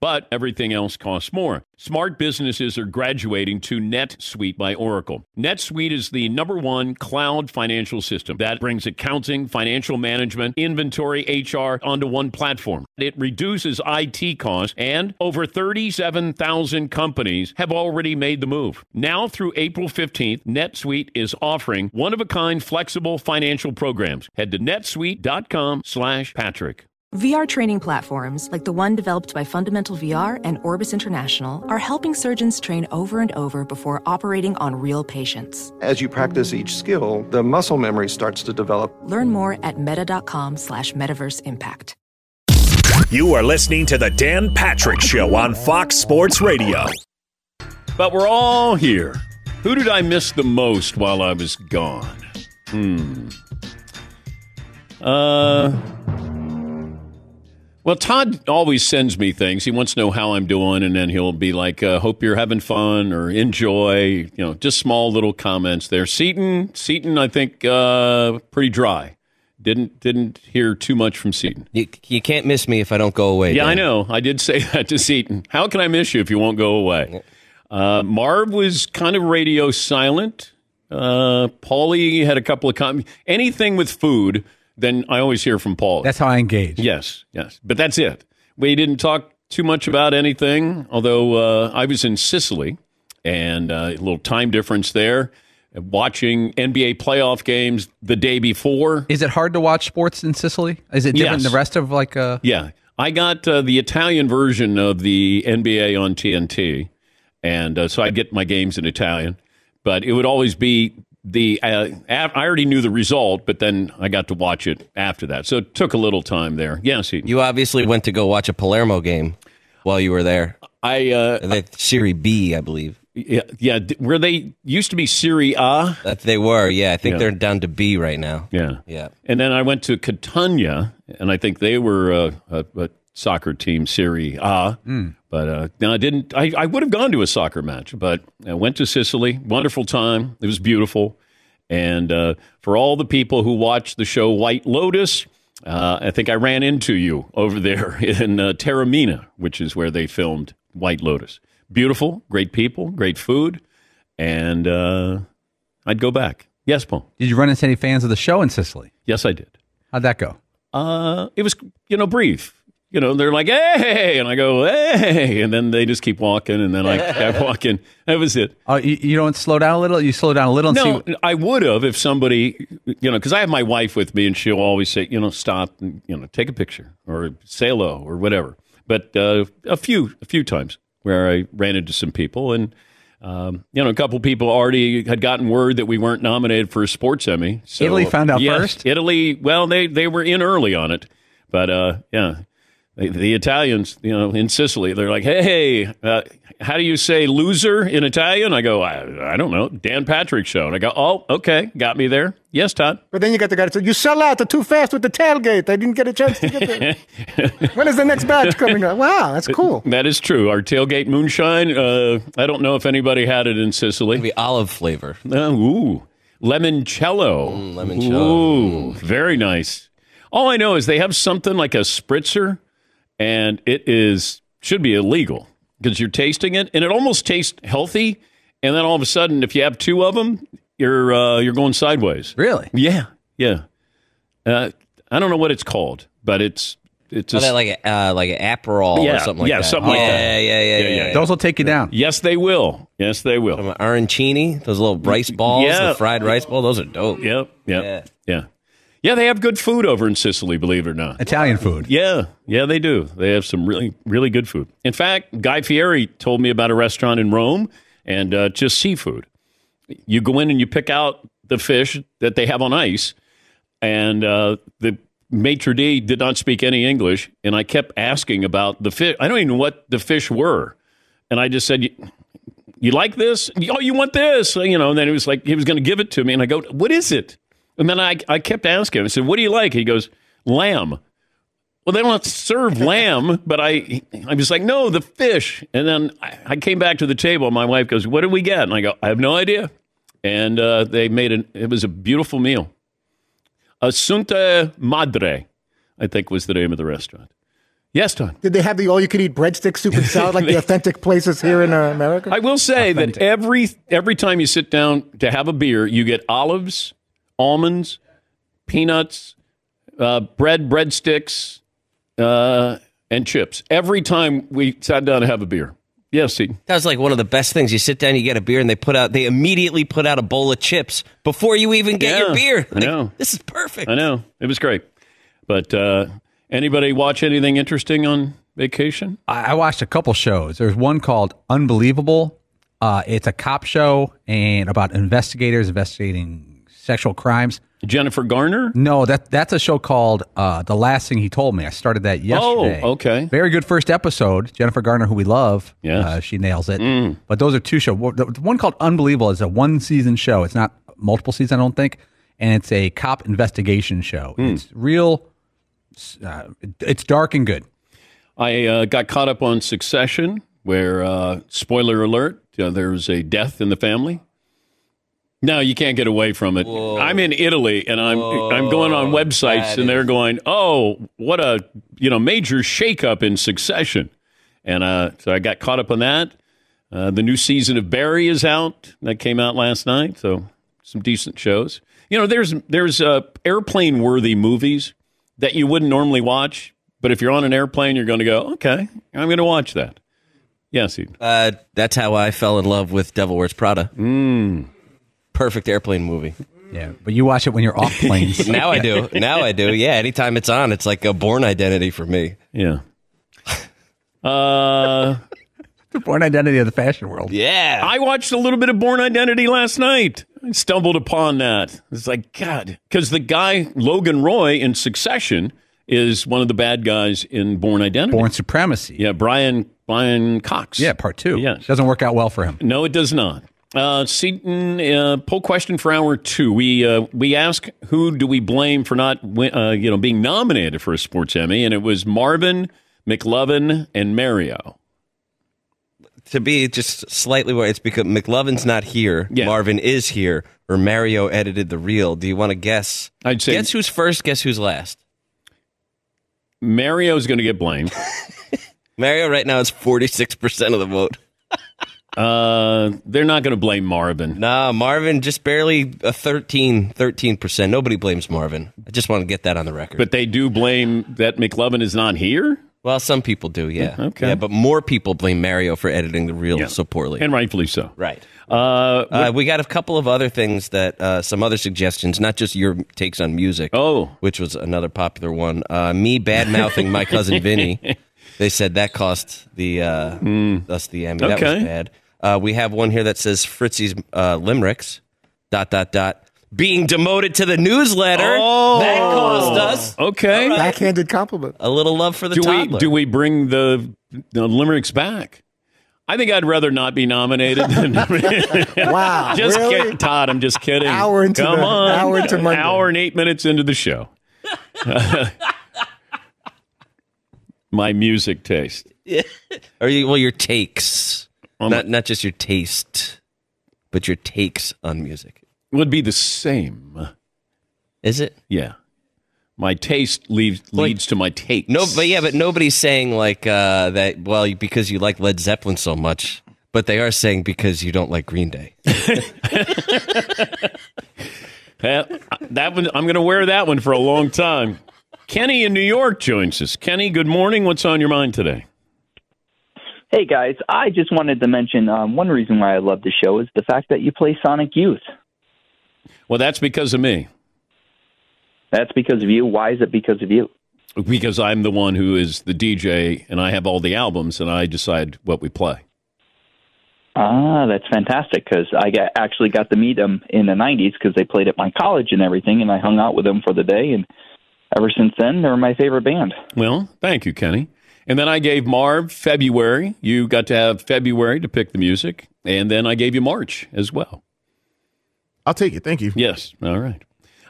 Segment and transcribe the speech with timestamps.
[0.00, 1.64] But everything else costs more.
[1.76, 5.24] Smart businesses are graduating to NetSuite by Oracle.
[5.36, 11.78] NetSuite is the number one cloud financial system that brings accounting, financial management, inventory, HR
[11.82, 12.86] onto one platform.
[12.98, 18.84] It reduces IT costs, and over 37,000 companies have already made the move.
[18.94, 24.28] Now through April 15th, NetSuite is offering one-of-a-kind flexible financial programs.
[24.34, 26.86] Head to netsuite.com slash Patrick.
[27.16, 32.14] VR training platforms, like the one developed by Fundamental VR and Orbis International, are helping
[32.14, 35.72] surgeons train over and over before operating on real patients.
[35.80, 38.96] As you practice each skill, the muscle memory starts to develop.
[39.02, 41.96] Learn more at meta.com slash metaverse impact.
[43.10, 46.86] You are listening to the Dan Patrick Show on Fox Sports Radio.
[47.96, 49.16] But we're all here.
[49.64, 52.16] Who did I miss the most while I was gone?
[52.68, 53.30] Hmm.
[55.00, 55.76] Uh.
[57.90, 59.64] Well, Todd always sends me things.
[59.64, 62.36] He wants to know how I'm doing, and then he'll be like, uh, "Hope you're
[62.36, 66.06] having fun" or "Enjoy." You know, just small little comments there.
[66.06, 69.16] Seton, Seton, I think uh, pretty dry.
[69.60, 71.66] Didn't didn't hear too much from Seton.
[71.72, 73.54] You, you can't miss me if I don't go away.
[73.54, 73.70] Yeah, Dan.
[73.70, 74.06] I know.
[74.08, 75.46] I did say that to Seton.
[75.48, 77.24] How can I miss you if you won't go away?
[77.72, 80.52] Uh, Marv was kind of radio silent.
[80.92, 83.10] Uh, Paulie had a couple of comments.
[83.26, 84.44] Anything with food,
[84.80, 86.02] then I always hear from Paul.
[86.02, 86.78] That's how I engage.
[86.78, 87.60] Yes, yes.
[87.64, 88.24] But that's it.
[88.56, 91.34] We didn't talk too much about anything, although
[91.66, 92.78] uh, I was in Sicily
[93.24, 95.32] and uh, a little time difference there,
[95.74, 99.06] watching NBA playoff games the day before.
[99.08, 100.78] Is it hard to watch sports in Sicily?
[100.92, 101.42] Is it different Yes.
[101.42, 102.70] than the rest of like uh Yeah.
[102.98, 106.90] I got uh, the Italian version of the NBA on TNT,
[107.42, 109.38] and uh, so I get my games in Italian.
[109.84, 110.92] But it would always be
[111.24, 111.60] the.
[111.62, 115.46] Uh, I already knew the result, but then I got to watch it after that,
[115.46, 116.80] so it took a little time there.
[116.82, 117.12] Yes.
[117.12, 119.36] You obviously went to go watch a Palermo game
[119.82, 120.56] while you were there.
[120.82, 122.98] I uh, The Serie B, I believe.
[123.12, 123.80] yeah, yeah.
[123.98, 125.98] Where they used to be Serie A.
[126.04, 126.68] That they were.
[126.70, 127.18] Yeah, I think Yeah.
[127.18, 128.48] they're down to B right now.
[128.50, 129.08] Yeah, Yeah.
[129.26, 132.88] And then I went to Catania, and I think they were uh, a, a
[133.20, 134.78] soccer team, Serie A.
[135.28, 136.34] But uh, no, I didn't.
[136.34, 139.38] I, I would have gone to a soccer match, but I went to Sicily.
[139.38, 140.36] Wonderful time.
[140.40, 141.18] It was beautiful.
[141.68, 145.26] And uh, for all the people who watched the show White Lotus,
[145.64, 149.90] uh, I think I ran into you over there in uh, Taormina, which is where
[149.90, 151.38] they filmed White Lotus.
[151.70, 153.60] Beautiful, great people, great food,
[154.18, 155.20] and uh,
[155.86, 156.48] I'd go back.
[156.64, 157.12] Yes, Paul.
[157.18, 158.92] did you run into any fans of the show in Sicily?
[159.04, 159.58] Yes, I did.
[159.92, 160.36] How'd that go?
[160.72, 161.54] Uh, it was,
[161.88, 162.59] you know, brief.
[162.90, 166.60] You know, they're like, hey, and I go, hey, and then they just keep walking,
[166.60, 167.78] and then I kept walking.
[168.06, 168.58] That was it.
[168.66, 170.00] Oh, you, you don't slow down a little?
[170.00, 173.18] You slow down a little and No, see I would have if somebody, you know,
[173.18, 176.02] because I have my wife with me, and she'll always say, you know, stop, and,
[176.08, 178.56] you know, take a picture or say hello or whatever.
[178.88, 182.74] But uh, a few, a few times where I ran into some people, and
[183.22, 186.82] um, you know, a couple people already had gotten word that we weren't nominated for
[186.82, 187.62] a sports Emmy.
[187.66, 188.86] So, Italy found out yes, first?
[188.86, 191.06] Italy, well, they they were in early on it,
[191.50, 192.36] but uh, yeah.
[193.00, 196.22] The, the Italians, you know, in Sicily, they're like, "Hey, uh,
[196.60, 200.46] how do you say loser in Italian?" I go, "I, I don't know, Dan Patrick
[200.46, 202.98] show." And I go, "Oh, okay, got me there." Yes, Todd.
[203.12, 205.10] But then you got the guy that said, You sell out too fast with the
[205.10, 205.68] tailgate.
[205.68, 206.96] I didn't get a chance to get there.
[207.74, 208.98] when is the next batch coming up?
[208.98, 209.82] Wow, that's cool.
[209.86, 210.48] That is true.
[210.50, 211.76] Our tailgate moonshine.
[211.76, 214.16] Uh, I don't know if anybody had it in Sicily.
[214.16, 215.16] Maybe olive flavor.
[215.24, 216.02] Uh, ooh,
[216.42, 217.52] limoncello.
[217.52, 218.90] Mm, limoncello.
[218.90, 219.88] Ooh, very nice.
[220.32, 222.58] All I know is they have something like a spritzer,
[223.20, 225.46] and it is should be illegal
[225.80, 228.20] because you're tasting it, and it almost tastes healthy.
[228.62, 230.46] And then all of a sudden, if you have two of them,
[230.76, 232.34] you're uh, you're going sideways.
[232.36, 232.68] Really?
[232.74, 233.06] Yeah,
[233.38, 233.62] yeah.
[234.44, 234.70] Uh,
[235.10, 236.76] I don't know what it's called, but it's
[237.10, 239.58] it's Oh, a, that like a, uh, like an Aperol Yeah, or something like yeah,
[239.58, 239.64] that.
[239.64, 240.38] something like yeah, that.
[240.38, 241.12] Yeah, yeah, yeah, Yeah, yeah.
[241.14, 241.88] Those will take you down.
[241.92, 242.88] yes, they will.
[242.98, 243.56] Yes, they will.
[243.56, 245.88] Some arancini, those little rice balls, Yeah.
[245.88, 246.62] the fried rice ball.
[246.62, 247.18] Those are dope.
[247.20, 248.02] Yep, yep, Yeah.
[248.26, 248.44] yeah,
[249.02, 249.14] yeah.
[249.14, 251.20] They have good food over in Sicily, believe it or not.
[251.20, 251.86] Italian food.
[251.88, 253.04] Yeah, yeah, they do.
[253.04, 254.68] They have some really, really good food.
[254.84, 257.68] In fact, Guy Fieri told me about a restaurant in Rome
[258.04, 259.26] and uh, just seafood.
[260.06, 263.14] You go in and you pick out the fish that they have on ice,
[263.82, 264.96] and uh, the
[265.30, 269.16] maitre d' did not speak any English, and I kept asking about the fish.
[269.18, 270.76] I don't even know what the fish were,
[271.30, 271.82] and I just said.
[271.84, 272.10] "You-
[272.82, 273.50] You like this?
[273.68, 274.56] Oh, you want this?
[274.56, 276.32] You know, and then he was like, he was going to give it to me.
[276.32, 277.36] And I go, what is it?
[277.80, 279.04] And then I, I kept asking him.
[279.06, 279.72] I said, what do you like?
[279.72, 280.10] He goes,
[280.44, 280.98] lamb.
[281.84, 285.64] Well, they don't serve lamb, but I, I was like, no, the fish.
[285.72, 287.46] And then I, I came back to the table.
[287.46, 288.64] And my wife goes, what did we get?
[288.64, 289.70] And I go, I have no idea.
[290.22, 291.46] And uh, they made it.
[291.54, 292.70] It was a beautiful meal.
[293.82, 295.46] Assunta Madre,
[295.98, 297.30] I think was the name of the restaurant.
[297.94, 298.36] Yes, Don.
[298.42, 301.72] Did they have the all-you-can-eat breadstick soup and salad like the authentic places here in
[301.72, 302.28] uh, America?
[302.30, 306.04] I will say that every every time you sit down to have a beer, you
[306.04, 306.92] get olives,
[307.40, 307.98] almonds,
[308.66, 309.34] peanuts,
[309.98, 311.60] uh, bread, breadsticks,
[312.18, 312.78] uh,
[313.10, 313.62] and chips.
[313.70, 315.74] Every time we sat down to have a beer.
[316.12, 316.50] Yes, see.
[316.68, 317.72] was like one of the best things.
[317.72, 319.12] You sit down, you get a beer, and they put out.
[319.12, 322.66] They immediately put out a bowl of chips before you even get Yeah, your beer.
[322.74, 323.12] I know.
[323.16, 323.88] this is perfect.
[323.88, 324.82] I know it was great.
[325.46, 326.06] But uh,
[326.50, 329.18] anybody watch anything interesting on vacation?
[329.28, 330.58] I I watched a couple shows.
[330.58, 332.36] There's one called Unbelievable.
[332.80, 336.49] Uh, it's a cop show and about investigators investigating
[336.80, 337.60] sexual crimes.
[337.86, 338.72] Jennifer Garner.
[338.74, 341.64] No, that that's a show called uh, The Last Thing He Told Me.
[341.64, 342.80] I started that yesterday.
[342.82, 343.24] Oh, okay.
[343.24, 344.52] Very good first episode.
[344.52, 346.04] Jennifer Garner, who we love, Yes.
[346.04, 347.16] uh, she nails it.
[347.26, 347.96] But those are two shows.
[347.96, 350.44] One called Unbelievable is a one season show.
[350.44, 351.96] It's not multiple seasons, I don't think,
[352.38, 354.34] and it's a cop investigation show.
[354.36, 355.26] It's real.
[356.22, 356.48] Uh,
[356.80, 357.64] it's dark and good.
[358.36, 363.60] I uh, got caught up on Succession, where uh, spoiler alert, uh, there's a death
[363.62, 364.20] in the family.
[365.42, 366.66] No, you can't get away from it.
[366.66, 371.40] I'm in Italy, and I'm I'm going on websites, that and they're going, "Oh, what
[371.40, 371.64] a
[371.98, 374.10] you know major shakeup in Succession,"
[374.64, 376.32] and uh, so I got caught up on that.
[376.92, 378.94] Uh, the new season of Barry is out.
[379.00, 380.46] That came out last night, so
[380.82, 381.80] some decent shows.
[382.10, 384.92] You know, there's there's uh, airplane worthy movies
[385.38, 388.52] that you wouldn't normally watch, but if you're on an airplane, you're going to go,
[388.52, 390.00] okay, I'm going to watch that.
[390.70, 391.16] Yes, Eden.
[391.20, 393.90] Uh, that's how I fell in love with Devil Wears Prada.
[393.96, 394.66] Mm.
[395.32, 396.34] Perfect airplane movie.
[396.72, 398.46] Yeah, but you watch it when you're off planes.
[398.48, 399.08] Now I do.
[399.12, 399.74] Now I do.
[399.74, 402.36] Yeah, anytime it's on, it's like a Bourne identity for me.
[402.52, 402.80] yeah.
[404.22, 405.16] Uh,
[405.92, 407.30] the Bourne identity of the fashion world.
[407.32, 407.80] Yeah.
[407.82, 410.26] I watched a little bit of Bourne Identity last night.
[410.46, 411.80] I stumbled upon that.
[411.90, 415.52] It's like God, because the guy Logan Roy in Succession
[415.88, 418.12] is one of the bad guys in Bourne Identity.
[418.16, 418.96] Bourne supremacy.
[418.98, 420.78] Yeah, Brian Brian Cox.
[420.78, 421.38] Yeah, part two.
[421.38, 421.66] Yes.
[421.66, 422.58] Doesn't work out well for him.
[422.60, 423.42] No, it does not.
[423.74, 426.52] Uh, Seton, uh, poll question for hour two.
[426.52, 430.20] We uh, we ask who do we blame for not win- uh, you know being
[430.20, 432.68] nominated for a sports Emmy, and it was Marvin,
[433.08, 434.78] McLovin, and Mario.
[436.30, 439.28] to be just slightly more, it's because McLovin's not here.
[439.32, 439.46] Yeah.
[439.46, 442.16] Marvin is here, or Mario edited the reel.
[442.16, 443.12] Do you want to guess?
[443.24, 444.98] I'd say Guess who's first, guess who's last.
[446.60, 447.92] Mario's going to get blamed.
[448.98, 451.16] Mario right now is 46% of the vote.
[452.16, 454.38] Uh, they're not going to blame Marvin.
[454.40, 457.70] Nah, Marvin just barely a 13, 13%.
[457.70, 458.72] Nobody blames Marvin.
[458.86, 459.98] I just want to get that on the record.
[459.98, 463.94] But they do blame that McLovin is not here, well, some people do, yeah.
[463.98, 464.28] Okay.
[464.28, 466.66] Yeah, but more people blame Mario for editing the reel Yeah.
[466.68, 467.20] so poorly.
[467.20, 467.90] and rightfully so.
[467.96, 468.26] right.
[468.50, 472.36] Uh, Uh, we got a couple of other things that, uh, some other suggestions, not
[472.36, 473.68] just your takes on music.
[473.74, 475.62] oh, which was another popular one.
[475.68, 477.78] Uh, me bad mouthing my cousin Vinny.
[478.38, 480.18] They said that cost the uh,
[480.70, 481.18] us the Emmy.
[481.18, 481.54] That Okay.
[481.56, 481.90] was bad.
[482.22, 485.00] Uh, we have one here that says Fritzy's uh, limericks.
[485.50, 486.22] Dot dot dot.
[486.54, 488.36] Being demoted to the newsletter.
[488.38, 488.80] Oh.
[488.80, 490.48] That cost us okay.
[490.48, 491.56] Backhanded compliment.
[491.60, 493.92] a little love for the do we do we bring the
[494.32, 495.42] the limericks back?
[496.08, 497.70] I think I'd rather not be nominated.
[497.70, 497.92] Than,
[498.76, 499.34] Wow.
[499.36, 499.76] just really?
[499.76, 500.28] kidding, Todd.
[500.28, 500.88] I'm just kidding.
[500.88, 502.60] Hour into Come the- on, hour into Monday.
[502.60, 504.08] hour and eight minutes into the show.
[507.72, 508.88] My music taste.
[509.80, 511.28] Are you, well, your takes,
[511.60, 513.20] Um, not not just your taste,
[513.90, 515.42] but your takes on music.
[515.72, 517.08] would be the same.
[518.02, 518.38] Is it?
[518.48, 518.72] Yeah.
[519.58, 521.68] My taste leads leads to my takes.
[521.68, 524.22] No, but yeah, but nobody's saying like uh, that.
[524.22, 528.10] Well, because you like Led Zeppelin so much, but they are saying because you don't
[528.10, 528.74] like Green Day.
[531.82, 532.04] Eh,
[532.50, 534.78] that one I'm going to wear that one for a long time.
[535.26, 536.76] Kenny in New York joins us.
[536.76, 537.64] Kenny, good morning.
[537.64, 538.66] What's on your mind today?
[540.10, 543.38] Hey guys, I just wanted to mention um, one reason why I love the show
[543.38, 545.02] is the fact that you play Sonic Youth.
[546.28, 547.28] Well, that's because of me.
[548.72, 549.46] That's because of you.
[549.46, 550.48] Why is it because of you?
[550.96, 554.50] Because I'm the one who is the DJ and I have all the albums and
[554.50, 555.84] I decide what we play.
[557.14, 561.14] Ah, that's fantastic because I got, actually got to meet them in the 90s because
[561.14, 563.62] they played at my college and everything, and I hung out with them for the
[563.62, 563.92] day.
[563.92, 564.06] And
[564.76, 566.34] ever since then, they're my favorite band.
[566.56, 567.68] Well, thank you, Kenny.
[568.10, 569.94] And then I gave Marv February.
[570.00, 572.26] You got to have February to pick the music.
[572.44, 574.24] And then I gave you March as well.
[575.46, 575.84] I'll take it.
[575.84, 576.10] Thank you.
[576.16, 576.52] Yes.
[576.60, 577.00] All right.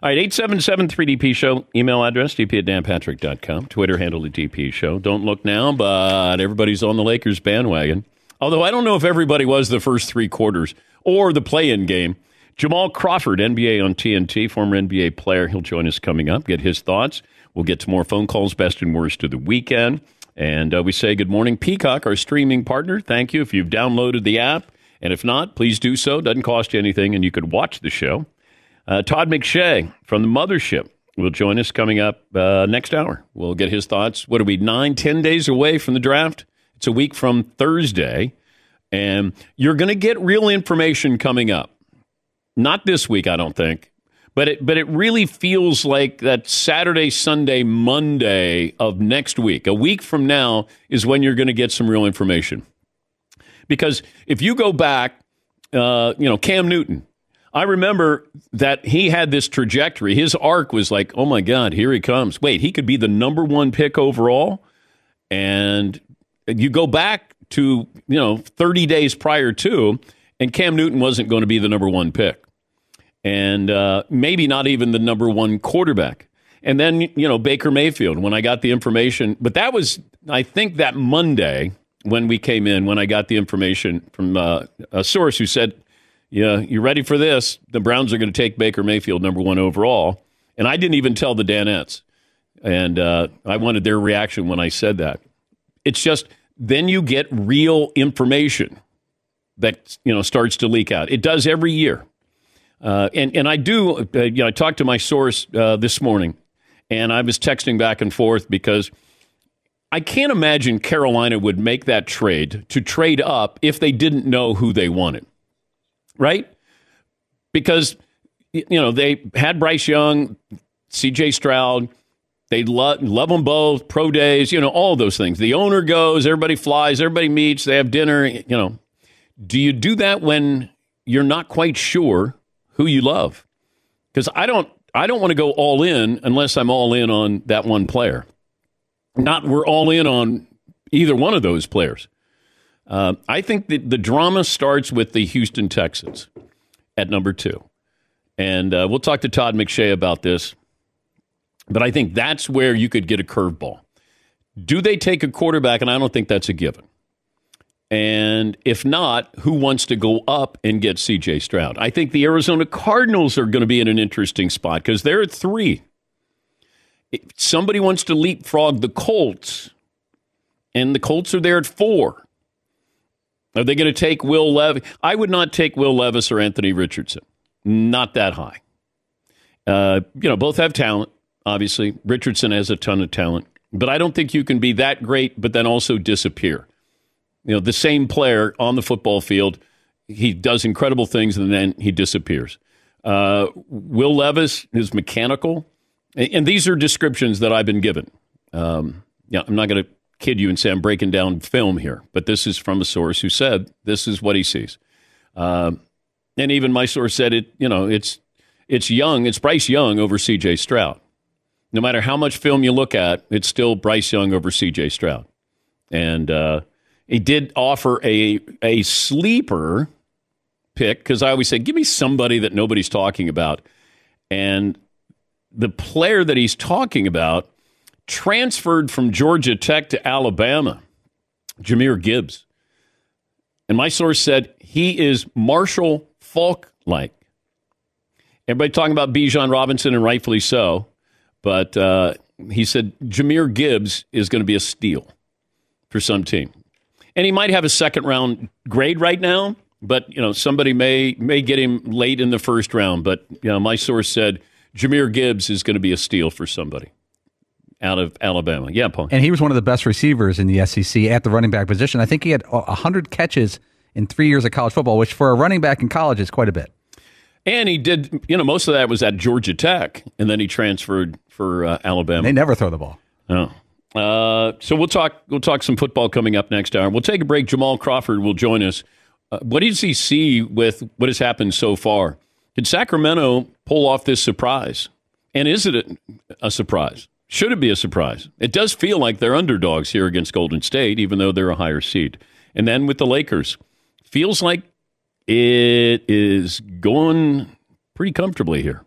[0.02, 1.64] All right, 877 3DP Show.
[1.74, 3.68] Email address, dp at danpatrick.com.
[3.68, 4.98] Twitter handle, the DP Show.
[4.98, 8.04] Don't look now, but everybody's on the Lakers bandwagon.
[8.38, 10.74] Although I don't know if everybody was the first three quarters
[11.04, 12.16] or the play in game.
[12.56, 15.48] Jamal Crawford, NBA on TNT, former NBA player.
[15.48, 17.22] He'll join us coming up, get his thoughts.
[17.54, 20.02] We'll get to more phone calls, best and worst of the weekend.
[20.40, 22.98] And uh, we say good morning, Peacock, our streaming partner.
[22.98, 24.72] Thank you if you've downloaded the app.
[25.02, 26.22] And if not, please do so.
[26.22, 28.24] Doesn't cost you anything, and you could watch the show.
[28.88, 33.22] Uh, Todd McShay from the Mothership will join us coming up uh, next hour.
[33.34, 34.26] We'll get his thoughts.
[34.28, 36.46] What are we, nine, ten days away from the draft?
[36.76, 38.34] It's a week from Thursday.
[38.90, 41.70] And you're going to get real information coming up.
[42.56, 43.89] Not this week, I don't think.
[44.40, 49.66] But it, but it really feels like that Saturday, Sunday, Monday of next week.
[49.66, 52.62] A week from now is when you're going to get some real information.
[53.68, 55.20] Because if you go back,
[55.74, 57.06] uh, you know, Cam Newton,
[57.52, 60.14] I remember that he had this trajectory.
[60.14, 62.40] His arc was like, oh my God, here he comes.
[62.40, 64.64] Wait, he could be the number one pick overall.
[65.30, 66.00] And
[66.46, 70.00] you go back to, you know, 30 days prior to,
[70.40, 72.42] and Cam Newton wasn't going to be the number one pick.
[73.22, 76.28] And uh, maybe not even the number one quarterback.
[76.62, 79.98] And then, you know, Baker Mayfield, when I got the information, but that was,
[80.28, 81.72] I think, that Monday
[82.02, 85.74] when we came in, when I got the information from uh, a source who said,
[86.30, 87.58] yeah, you're ready for this?
[87.70, 90.22] The Browns are going to take Baker Mayfield number one overall.
[90.56, 92.02] And I didn't even tell the Danettes.
[92.62, 95.20] And uh, I wanted their reaction when I said that.
[95.84, 98.78] It's just then you get real information
[99.56, 101.10] that you know starts to leak out.
[101.10, 102.04] It does every year.
[102.80, 104.08] Uh, and and I do.
[104.14, 106.36] Uh, you know, I talked to my source uh, this morning,
[106.88, 108.90] and I was texting back and forth because
[109.92, 114.54] I can't imagine Carolina would make that trade to trade up if they didn't know
[114.54, 115.26] who they wanted
[116.20, 116.46] right?
[117.52, 117.96] Because
[118.52, 120.36] you know they had Bryce Young,
[120.90, 121.32] C.J.
[121.32, 121.88] Stroud.
[122.50, 123.88] They love love them both.
[123.88, 125.38] Pro days, you know, all those things.
[125.38, 128.26] The owner goes, everybody flies, everybody meets, they have dinner.
[128.26, 128.78] You know,
[129.44, 130.70] do you do that when
[131.06, 132.36] you're not quite sure
[132.80, 133.46] who you love?
[134.10, 137.42] Because I don't, I don't want to go all in unless I'm all in on
[137.44, 138.24] that one player.
[139.16, 140.46] Not we're all in on
[140.90, 142.08] either one of those players.
[142.86, 146.28] Uh, I think that the drama starts with the Houston Texans
[146.96, 147.62] at number two.
[148.38, 150.54] And uh, we'll talk to Todd McShay about this.
[151.68, 153.80] But I think that's where you could get a curveball.
[154.64, 155.82] Do they take a quarterback?
[155.82, 156.84] And I don't think that's a given.
[157.90, 161.76] And if not, who wants to go up and get CJ Stroud?
[161.78, 165.22] I think the Arizona Cardinals are going to be in an interesting spot because they're
[165.22, 165.82] at three.
[167.10, 169.70] If somebody wants to leapfrog the Colts,
[170.74, 172.26] and the Colts are there at four.
[173.56, 174.82] Are they going to take Will Levis?
[175.02, 177.24] I would not take Will Levis or Anthony Richardson.
[177.64, 178.60] Not that high.
[179.66, 181.10] Uh, you know, both have talent,
[181.44, 181.98] obviously.
[182.04, 185.40] Richardson has a ton of talent, but I don't think you can be that great,
[185.40, 186.66] but then also disappear.
[187.44, 189.58] You know, the same player on the football field,
[190.08, 192.58] he does incredible things and then he disappears.
[193.04, 195.66] Uh, Will Levis is mechanical,
[196.16, 198.10] and, these are descriptions that I've been given.
[198.52, 202.02] Um, yeah, I'm not going to kid you and say I'm breaking down film here,
[202.12, 204.76] but this is from a source who said this is what he sees.
[205.34, 205.72] Uh,
[206.36, 207.54] and even my source said it.
[207.58, 208.18] You know, it's
[208.68, 210.56] it's Young, it's Bryce Young over C.J.
[210.56, 211.00] Stroud.
[211.72, 214.90] No matter how much film you look at, it's still Bryce Young over C.J.
[214.90, 215.26] Stroud.
[215.90, 216.60] And uh,
[217.10, 219.88] he did offer a a sleeper
[220.76, 223.60] pick because I always say, give me somebody that nobody's talking about.
[224.30, 224.78] And
[225.50, 227.50] the player that he's talking about
[228.06, 230.80] transferred from Georgia Tech to Alabama,
[231.60, 232.46] Jahmyr Gibbs.
[233.68, 237.12] And my source said he is Marshall Faulk like.
[238.46, 240.86] Everybody talking about Bijan Robinson, and rightfully so.
[241.42, 242.14] But uh,
[242.52, 245.08] he said Jahmyr Gibbs is going to be a steal
[245.88, 246.52] for some team.
[247.16, 251.16] And he might have a second round grade right now, but you know somebody may
[251.18, 253.04] may get him late in the first round.
[253.04, 254.40] But you know, my source said
[254.76, 256.90] Jahmyr Gibbs is going to be a steal for somebody
[257.82, 258.70] out of Alabama.
[258.70, 259.08] Yeah, Paul.
[259.10, 261.66] And he was one of the best receivers in the SEC at the running back
[261.66, 262.00] position.
[262.00, 263.58] I think he had 100 catches
[263.94, 266.48] in three years of college football, which for a running back in college is quite
[266.48, 266.72] a bit.
[267.46, 270.46] And he did, you know, most of that was at Georgia Tech, and then he
[270.46, 272.22] transferred for uh, Alabama.
[272.22, 272.98] They never throw the ball.
[273.30, 273.50] Oh.
[273.94, 275.22] Uh, so we'll talk.
[275.28, 276.88] We'll talk some football coming up next hour.
[276.90, 277.46] We'll take a break.
[277.46, 278.84] Jamal Crawford will join us.
[279.32, 282.18] Uh, what does he see with what has happened so far?
[282.54, 284.88] Did Sacramento pull off this surprise?
[285.34, 285.96] And is it a,
[286.42, 287.08] a surprise?
[287.28, 288.28] Should it be a surprise?
[288.40, 291.80] It does feel like they're underdogs here against Golden State, even though they're a higher
[291.80, 292.18] seed.
[292.56, 293.56] And then with the Lakers,
[294.04, 294.62] feels like
[295.28, 297.56] it is going
[297.94, 298.84] pretty comfortably here.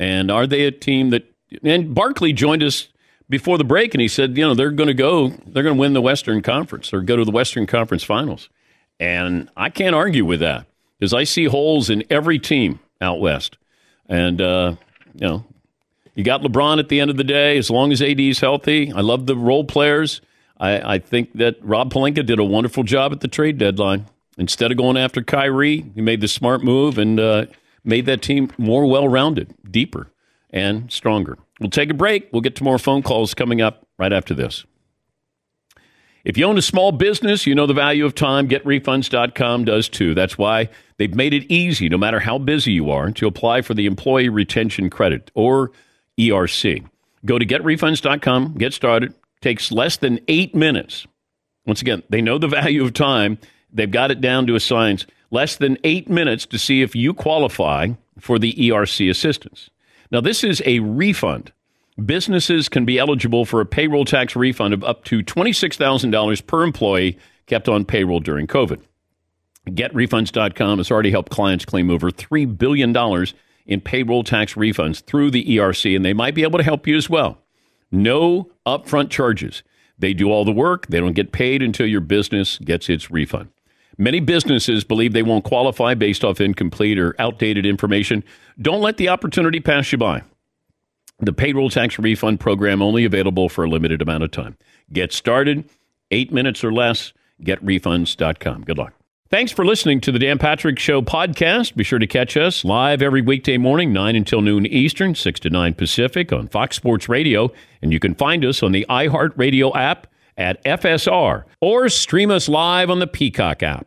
[0.00, 1.24] And are they a team that?
[1.62, 2.88] And Barkley joined us
[3.28, 5.80] before the break, and he said, you know, they're going to go, they're going to
[5.80, 8.48] win the Western Conference or go to the Western Conference Finals.
[9.00, 10.66] And I can't argue with that
[10.98, 13.56] because I see holes in every team out west.
[14.08, 14.74] And uh,
[15.14, 15.44] you know,
[16.14, 17.58] you got LeBron at the end of the day.
[17.58, 20.20] As long as AD is healthy, I love the role players.
[20.58, 24.06] I, I think that Rob Pelinka did a wonderful job at the trade deadline.
[24.36, 27.46] Instead of going after Kyrie, he made the smart move and uh,
[27.84, 30.10] made that team more well rounded, deeper,
[30.50, 31.38] and stronger.
[31.60, 32.28] We'll take a break.
[32.32, 34.64] We'll get to more phone calls coming up right after this.
[36.24, 38.48] If you own a small business, you know the value of time.
[38.48, 40.14] GetRefunds.com does too.
[40.14, 43.74] That's why they've made it easy, no matter how busy you are, to apply for
[43.74, 45.72] the Employee Retention Credit or
[46.18, 46.84] ERC.
[47.24, 49.14] Go to GetRefunds.com, get started.
[49.40, 51.06] Takes less than eight minutes.
[51.64, 53.38] Once again, they know the value of time.
[53.72, 55.06] They've got it down to a science.
[55.30, 57.88] Less than eight minutes to see if you qualify
[58.18, 59.70] for the ERC assistance.
[60.10, 61.52] Now, this is a refund.
[62.04, 67.18] Businesses can be eligible for a payroll tax refund of up to $26,000 per employee
[67.46, 68.80] kept on payroll during COVID.
[69.68, 72.94] GetRefunds.com has already helped clients claim over $3 billion
[73.66, 76.96] in payroll tax refunds through the ERC, and they might be able to help you
[76.96, 77.38] as well.
[77.90, 79.62] No upfront charges.
[79.98, 83.48] They do all the work, they don't get paid until your business gets its refund.
[83.98, 88.22] Many businesses believe they won't qualify based off incomplete or outdated information.
[88.60, 90.22] Don't let the opportunity pass you by.
[91.18, 94.56] The payroll tax refund program only available for a limited amount of time.
[94.92, 95.68] Get started,
[96.12, 97.12] eight minutes or less.
[97.42, 98.62] GetRefunds.com.
[98.64, 98.94] Good luck.
[99.30, 101.76] Thanks for listening to the Dan Patrick Show podcast.
[101.76, 105.50] Be sure to catch us live every weekday morning, 9 until noon Eastern, 6 to
[105.50, 107.52] 9 Pacific on Fox Sports Radio.
[107.82, 110.06] And you can find us on the iHeartRadio app
[110.38, 113.86] at FSR or stream us live on the Peacock app.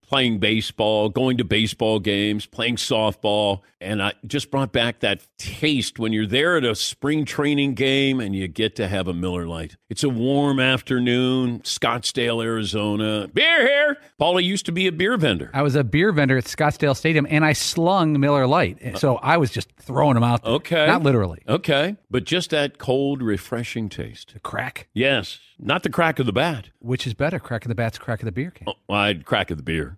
[0.11, 5.99] playing baseball, going to baseball games, playing softball, and I just brought back that taste
[5.99, 9.47] when you're there at a spring training game and you get to have a Miller
[9.47, 9.77] Lite.
[9.89, 13.29] It's a warm afternoon, Scottsdale, Arizona.
[13.33, 13.97] Beer here.
[14.19, 15.49] Paulie used to be a beer vendor.
[15.53, 19.15] I was a beer vendor at Scottsdale Stadium, and I slung Miller Lite, uh, so
[19.15, 20.43] I was just throwing them out.
[20.43, 20.53] There.
[20.53, 20.87] Okay.
[20.87, 21.41] not literally.
[21.47, 24.33] Okay, but just that cold, refreshing taste.
[24.33, 24.89] The crack.
[24.93, 26.69] Yes, not the crack of the bat.
[26.79, 28.67] Which is better, crack of the bat's crack of the beer can.
[28.67, 29.97] Oh, I'd crack of the beer.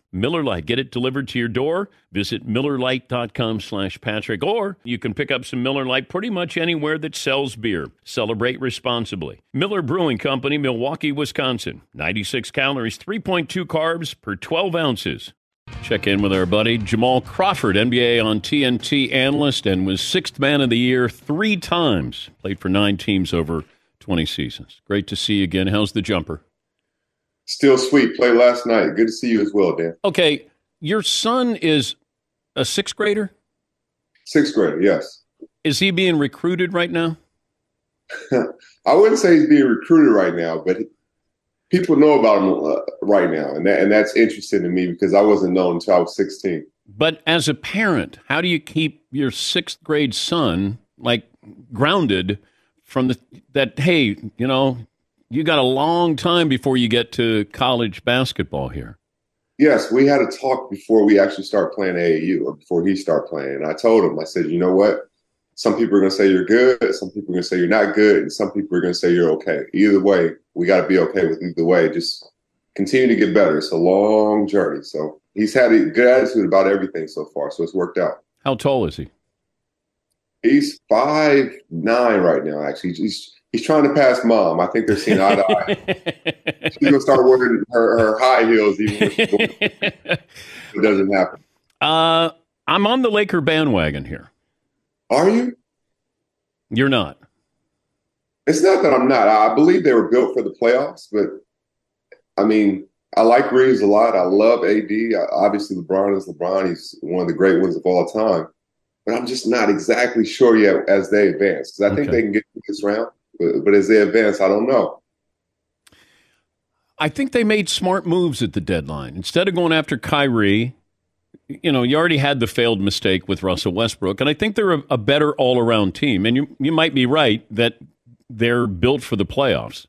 [0.11, 0.65] Miller Lite.
[0.65, 1.89] Get it delivered to your door.
[2.11, 4.43] Visit MillerLite.com slash Patrick.
[4.43, 7.87] Or you can pick up some Miller Lite pretty much anywhere that sells beer.
[8.03, 9.41] Celebrate responsibly.
[9.53, 11.81] Miller Brewing Company, Milwaukee, Wisconsin.
[11.93, 15.33] 96 calories, 3.2 carbs per 12 ounces.
[15.83, 20.61] Check in with our buddy Jamal Crawford, NBA on TNT analyst, and was sixth man
[20.61, 22.29] of the year three times.
[22.41, 23.63] Played for nine teams over
[23.99, 24.81] 20 seasons.
[24.85, 25.67] Great to see you again.
[25.67, 26.41] How's the jumper?
[27.51, 28.15] Still sweet.
[28.15, 28.95] Played last night.
[28.95, 29.93] Good to see you as well, Dan.
[30.05, 30.47] Okay,
[30.79, 31.95] your son is
[32.55, 33.33] a sixth grader?
[34.25, 35.23] Sixth grader, yes.
[35.65, 37.17] Is he being recruited right now?
[38.31, 40.77] I wouldn't say he's being recruited right now, but
[41.69, 45.13] people know about him uh, right now, and that, and that's interesting to me because
[45.13, 46.65] I wasn't known until I was 16.
[46.87, 51.25] But as a parent, how do you keep your sixth grade son like
[51.73, 52.39] grounded
[52.85, 53.17] from the
[53.51, 54.77] that hey, you know,
[55.31, 58.97] you got a long time before you get to college basketball here.
[59.57, 63.27] Yes, we had a talk before we actually start playing AAU or before he started
[63.29, 63.55] playing.
[63.55, 65.07] And I told him, I said, you know what?
[65.55, 66.95] Some people are going to say you're good.
[66.95, 68.23] Some people are going to say you're not good.
[68.23, 69.61] And some people are going to say you're okay.
[69.73, 71.89] Either way, we got to be okay with either way.
[71.89, 72.27] Just
[72.75, 73.57] continue to get better.
[73.57, 74.83] It's a long journey.
[74.83, 77.51] So he's had a good attitude about everything so far.
[77.51, 78.23] So it's worked out.
[78.43, 79.09] How tall is he?
[80.41, 82.63] He's five nine right now.
[82.63, 84.59] Actually, he's he's trying to pass mom.
[84.59, 86.69] I think they're seeing eye to eye.
[86.71, 91.43] She's gonna start wearing her, her high heels even if it doesn't happen.
[91.79, 92.31] Uh,
[92.67, 94.31] I'm on the Laker bandwagon here.
[95.09, 95.57] Are you?
[96.69, 97.17] You're not.
[98.47, 99.27] It's not that I'm not.
[99.27, 101.27] I believe they were built for the playoffs, but
[102.41, 102.87] I mean,
[103.17, 104.15] I like Reaves a lot.
[104.15, 104.89] I love AD.
[105.31, 106.69] Obviously, LeBron is LeBron.
[106.69, 108.47] He's one of the great ones of all time.
[109.05, 112.31] But I'm just not exactly sure yet as they advance because I think they can
[112.31, 113.09] get this round.
[113.63, 114.99] But, as they advance, I don't know.
[116.99, 119.15] I think they made smart moves at the deadline.
[119.15, 120.75] Instead of going after Kyrie,
[121.47, 124.73] you know, you already had the failed mistake with Russell Westbrook, and I think they're
[124.73, 126.25] a, a better all-around team.
[126.27, 127.77] And you you might be right that
[128.29, 129.87] they're built for the playoffs.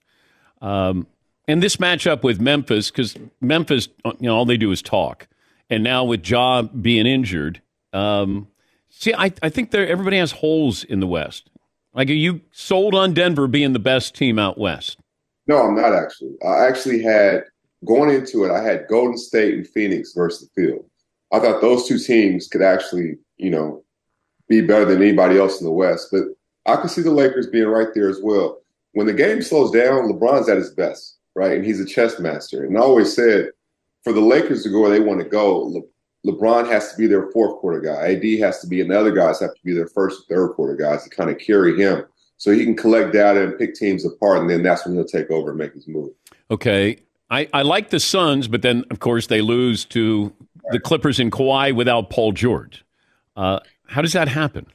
[0.62, 1.06] Um,
[1.46, 5.28] and this matchup with Memphis, because Memphis, you know, all they do is talk,
[5.68, 7.60] and now with Ja being injured,
[7.92, 8.48] um,
[8.88, 11.50] see, I I think everybody has holes in the West.
[11.94, 14.98] Like, are you sold on Denver being the best team out west?
[15.46, 16.34] No, I'm not actually.
[16.44, 17.44] I actually had
[17.84, 18.50] going into it.
[18.50, 20.84] I had Golden State and Phoenix versus the field.
[21.32, 23.82] I thought those two teams could actually, you know,
[24.48, 26.08] be better than anybody else in the West.
[26.12, 26.24] But
[26.66, 28.58] I could see the Lakers being right there as well.
[28.92, 31.52] When the game slows down, LeBron's at his best, right?
[31.52, 32.64] And he's a chess master.
[32.64, 33.50] And I always said,
[34.04, 35.82] for the Lakers to go where they want to go,
[36.26, 38.12] LeBron has to be their fourth quarter guy.
[38.12, 40.76] AD has to be, and the other guys have to be their first, third quarter
[40.76, 42.04] guys to kind of carry him,
[42.36, 45.30] so he can collect data and pick teams apart, and then that's when he'll take
[45.30, 46.12] over and make his move.
[46.50, 46.98] Okay.
[47.30, 50.32] I, I like the Suns, but then, of course, they lose to
[50.70, 52.84] the Clippers and Kawhi without Paul George.
[53.36, 54.66] Uh, how does that happen?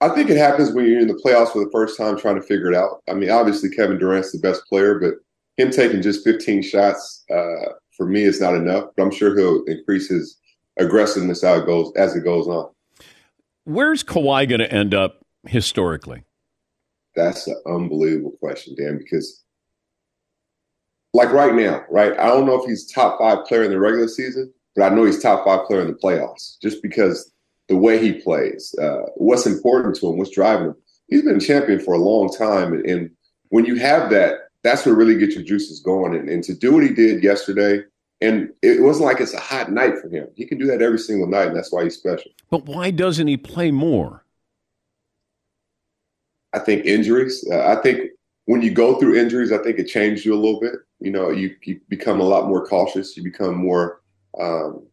[0.00, 2.42] I think it happens when you're in the playoffs for the first time trying to
[2.42, 3.02] figure it out.
[3.08, 5.14] I mean, obviously Kevin Durant's the best player, but
[5.56, 8.86] him taking just 15 shots uh, for me it's not enough.
[8.96, 10.38] But I'm sure he'll increase his
[10.78, 12.70] aggressiveness as it goes as it goes on.
[13.64, 16.24] Where's Kawhi going to end up historically?
[17.14, 19.44] That's an unbelievable question, Dan, because
[21.12, 22.12] like right now, right?
[22.18, 25.04] I don't know if he's top five player in the regular season, but I know
[25.04, 27.30] he's top five player in the playoffs just because
[27.68, 30.76] the way he plays, uh, what's important to him, what's driving him.
[31.08, 32.72] He's been a champion for a long time.
[32.72, 33.10] And, and
[33.50, 36.14] when you have that, that's what really gets your juices going.
[36.14, 37.82] And, and to do what he did yesterday,
[38.20, 40.28] and it wasn't like it's a hot night for him.
[40.34, 42.30] He can do that every single night, and that's why he's special.
[42.50, 44.24] But why doesn't he play more?
[46.52, 47.46] I think injuries.
[47.50, 48.10] Uh, I think
[48.46, 50.74] when you go through injuries, I think it changes you a little bit.
[50.98, 53.16] You know, you, you become a lot more cautious.
[53.16, 54.02] You become more,
[54.38, 54.86] um,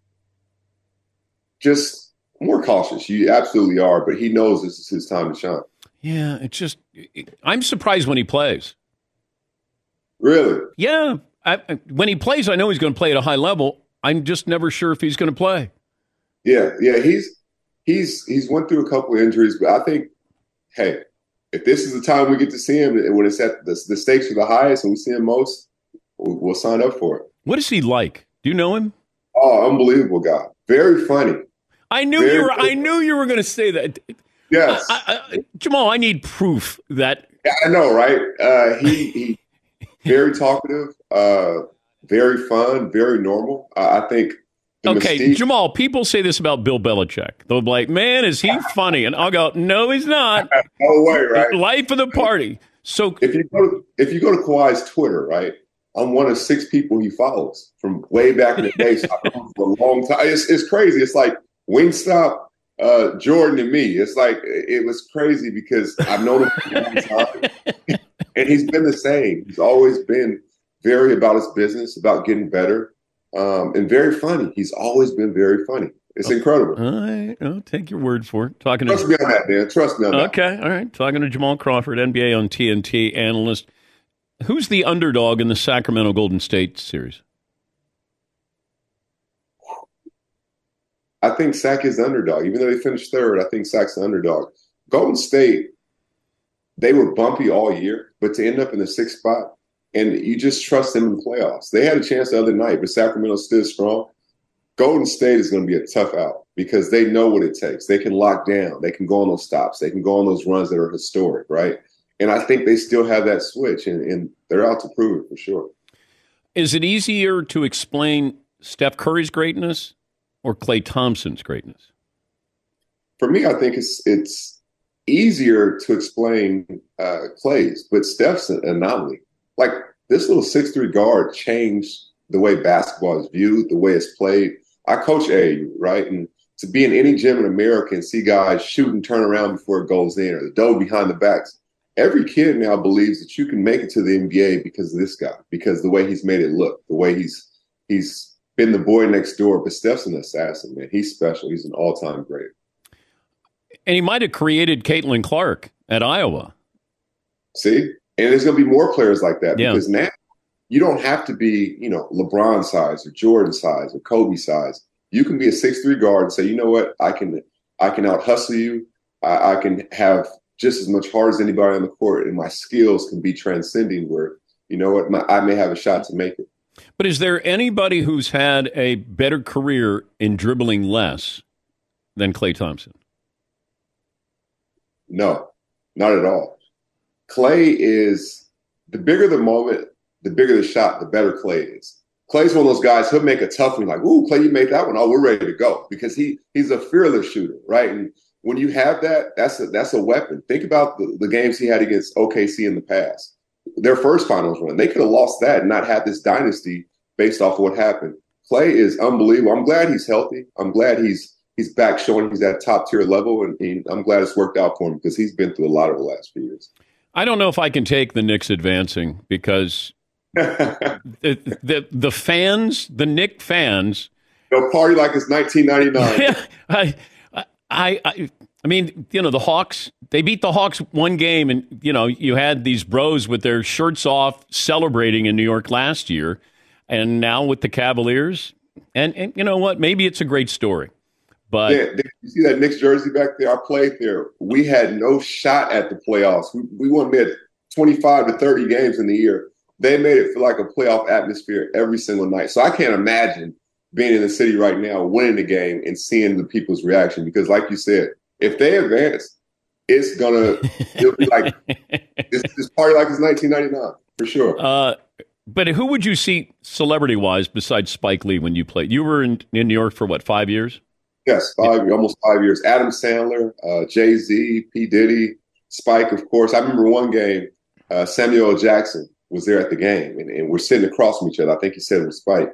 [1.59, 3.09] just more cautious.
[3.09, 4.05] You absolutely are.
[4.05, 5.61] But he knows this is his time to shine.
[6.01, 6.77] Yeah, it's just
[7.43, 8.75] I'm surprised when he plays.
[10.19, 10.61] Really?
[10.77, 11.17] Yeah.
[11.47, 13.81] I, when he plays, I know he's going to play at a high level.
[14.03, 15.71] I'm just never sure if he's going to play.
[16.43, 16.99] Yeah, yeah.
[16.99, 17.41] He's
[17.85, 20.07] he's he's went through a couple of injuries, but I think,
[20.75, 20.99] hey,
[21.51, 23.79] if this is the time we get to see him, and when it's at the,
[23.87, 25.69] the stakes are the highest and we see him most,
[26.17, 27.23] we'll, we'll sign up for it.
[27.43, 28.27] What is he like?
[28.43, 28.93] Do you know him?
[29.35, 30.45] Oh, unbelievable guy.
[30.67, 31.39] Very funny.
[31.89, 32.51] I knew Very you were.
[32.51, 33.99] I knew you were going to say that.
[34.49, 34.85] Yes.
[34.89, 37.29] I, I, Jamal, I need proof that.
[37.45, 38.19] Yeah, I know, right?
[38.39, 39.39] Uh, he he,
[40.07, 41.63] very talkative, uh,
[42.03, 43.69] very fun, very normal.
[43.75, 44.33] Uh, I think.
[44.85, 45.69] Okay, mystique- Jamal.
[45.69, 47.31] People say this about Bill Belichick.
[47.47, 51.21] They'll be like, "Man, is he funny?" And I'll go, "No, he's not." no way,
[51.21, 51.53] right?
[51.53, 52.59] Life of the party.
[52.83, 55.53] So if you go to, if you go to Kawhi's Twitter, right?
[55.97, 58.97] I'm one of six people he follows from way back in the day.
[58.97, 60.19] So I've known for a long time.
[60.21, 61.01] It's, it's crazy.
[61.01, 61.35] It's like
[61.69, 62.45] Wingstop,
[62.79, 63.97] uh, Jordan, and me.
[63.97, 67.99] It's like it was crazy because I've known him for a long time,
[68.37, 69.45] and he's been the same.
[69.47, 70.41] He's always been
[70.83, 72.93] very about his business, about getting better,
[73.35, 74.53] um, and very funny.
[74.55, 75.89] He's always been very funny.
[76.15, 76.83] It's incredible.
[76.83, 78.59] All right, I'll take your word for it.
[78.59, 79.69] Talking Trust to me on that, man.
[79.69, 80.29] Trust me on that.
[80.29, 80.91] okay, all right.
[80.91, 83.69] Talking to Jamal Crawford, NBA on TNT analyst.
[84.43, 87.21] Who's the underdog in the Sacramento Golden State series?
[91.21, 92.45] I think Sac is the underdog.
[92.45, 94.49] Even though they finished third, I think Sac's the underdog.
[94.89, 95.71] Golden State,
[96.77, 99.55] they were bumpy all year, but to end up in the sixth spot,
[99.93, 101.71] and you just trust them in the playoffs.
[101.71, 104.09] They had a chance the other night, but Sacramento stood strong.
[104.75, 107.87] Golden State is going to be a tough out because they know what it takes.
[107.87, 108.79] They can lock down.
[108.81, 109.79] They can go on those stops.
[109.79, 111.79] They can go on those runs that are historic, right?
[112.19, 115.29] And I think they still have that switch, and, and they're out to prove it
[115.29, 115.69] for sure.
[116.53, 119.93] Is it easier to explain Steph Curry's greatness
[120.43, 121.91] or Klay Thompson's greatness?
[123.19, 124.56] for me, I think it's it's
[125.07, 129.21] easier to explain uh, Klay's, but Steph's an anomaly.
[129.57, 129.71] Like
[130.09, 131.97] this little six three guard changed
[132.29, 134.57] the way basketball is viewed, the way it's played.
[134.87, 136.07] I coach AAU, right?
[136.07, 139.53] And to be in any gym in America and see guys shoot and turn around
[139.53, 141.59] before it goes in, or the dough behind the backs.
[141.97, 145.15] Every kid now believes that you can make it to the NBA because of this
[145.15, 147.47] guy, because the way he's made it look, the way he's
[147.87, 149.63] he's been the boy next door.
[149.63, 150.89] But Steph's an assassin, man.
[150.91, 151.49] He's special.
[151.49, 152.49] He's an all time great.
[153.87, 156.53] And he might have created Caitlin Clark at Iowa.
[157.55, 157.77] See,
[158.17, 159.71] and there's going to be more players like that Yeah.
[159.71, 160.09] because now
[160.69, 164.85] you don't have to be, you know, LeBron size or Jordan size or Kobe size.
[165.11, 167.41] You can be a six three guard and say, you know what, I can,
[167.79, 168.85] I can out hustle you.
[169.23, 172.49] I, I can have just as much heart as anybody on the court, and my
[172.49, 174.09] skills can be transcending.
[174.09, 174.37] Where
[174.69, 176.47] you know what, my, I may have a shot to make it.
[176.97, 181.41] But is there anybody who's had a better career in dribbling less
[182.15, 182.93] than Klay Thompson?
[185.09, 185.49] No,
[185.95, 186.59] not at all.
[187.29, 188.45] Klay is
[188.89, 189.87] the bigger the moment,
[190.23, 192.01] the bigger the shot, the better Klay is.
[192.31, 193.09] Klay's one of those guys.
[193.09, 194.97] He'll make a tough one, like, "Ooh, Klay, you made that one.
[194.97, 197.89] Oh, we're ready to go," because he he's a fearless shooter, right?
[197.89, 200.43] And when you have that, that's a that's a weapon.
[200.47, 203.35] Think about the, the games he had against OKC in the past.
[203.77, 206.85] Their first finals run, they could have lost that and not had this dynasty
[207.17, 208.15] based off of what happened.
[208.51, 209.51] Klay is unbelievable.
[209.51, 210.45] I'm glad he's healthy.
[210.57, 214.21] I'm glad he's he's back showing he's at top tier level, and, and I'm glad
[214.21, 216.43] it's worked out for him because he's been through a lot of the last few
[216.43, 216.69] years.
[217.13, 219.91] I don't know if I can take the Knicks advancing because
[220.33, 220.99] the,
[221.63, 224.09] the the fans, the Knick fans,
[224.49, 226.47] They'll party like it's 1999.
[226.69, 226.95] I,
[227.69, 228.29] I, I,
[228.63, 229.91] I mean, you know, the Hawks.
[230.09, 233.61] They beat the Hawks one game, and you know, you had these bros with their
[233.63, 236.39] shirts off celebrating in New York last year,
[236.87, 238.53] and now with the Cavaliers.
[238.95, 239.79] And, and you know what?
[239.79, 240.89] Maybe it's a great story,
[241.49, 241.85] but Yeah,
[242.21, 243.53] you see that Knicks jersey back there?
[243.53, 244.27] I played there.
[244.39, 246.53] We had no shot at the playoffs.
[246.53, 247.27] We, we won made
[247.75, 249.49] 25 to 30 games in the year.
[249.79, 252.49] They made it feel like a playoff atmosphere every single night.
[252.49, 253.55] So I can't imagine
[253.93, 257.23] being in the city right now, winning the game, and seeing the people's reaction.
[257.23, 259.37] Because, like you said, if they advance,
[259.87, 260.57] it's gonna
[260.95, 261.55] it'll be like
[262.31, 264.59] this, this party like it's 1999 for sure.
[264.59, 264.95] Uh,
[265.47, 268.91] but who would you see celebrity wise besides Spike Lee when you played?
[268.91, 270.81] You were in, in New York for what, five years?
[271.27, 272.63] Yes, five, almost five years.
[272.63, 274.85] Adam Sandler, uh, Jay Z, P.
[274.87, 275.35] Diddy,
[275.67, 276.53] Spike, of course.
[276.53, 277.49] I remember one game,
[277.91, 281.39] uh, Samuel Jackson was there at the game, and, and we're sitting across from each
[281.39, 281.51] other.
[281.55, 282.49] I think he said it was Spike,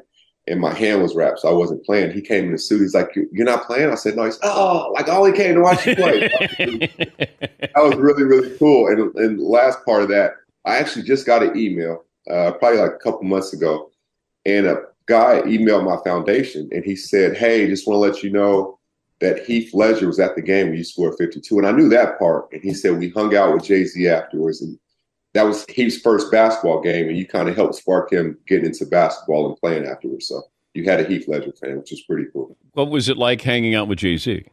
[0.47, 2.11] and my hand was wrapped, so I wasn't playing.
[2.13, 2.81] He came in the suit.
[2.81, 5.53] He's like, "You- "You're not playing?" I said, "No." He's, "Oh, like all he came
[5.53, 6.19] to watch you play."
[6.97, 8.87] that was really, really cool.
[8.87, 10.31] And, and the last part of that,
[10.65, 13.91] I actually just got an email, uh, probably like a couple months ago,
[14.45, 18.31] and a guy emailed my foundation, and he said, "Hey, just want to let you
[18.31, 18.79] know."
[19.19, 21.57] that Heath Ledger was at the game when you scored 52.
[21.57, 22.51] And I knew that part.
[22.51, 24.61] And he said, we hung out with Jay Z afterwards.
[24.61, 24.77] And
[25.33, 28.85] that was his first basketball game, and you kind of helped spark him getting into
[28.85, 30.27] basketball and playing afterwards.
[30.27, 32.55] So you had a Heath Ledger fan, which was pretty cool.
[32.73, 34.45] What was it like hanging out with Jay Z?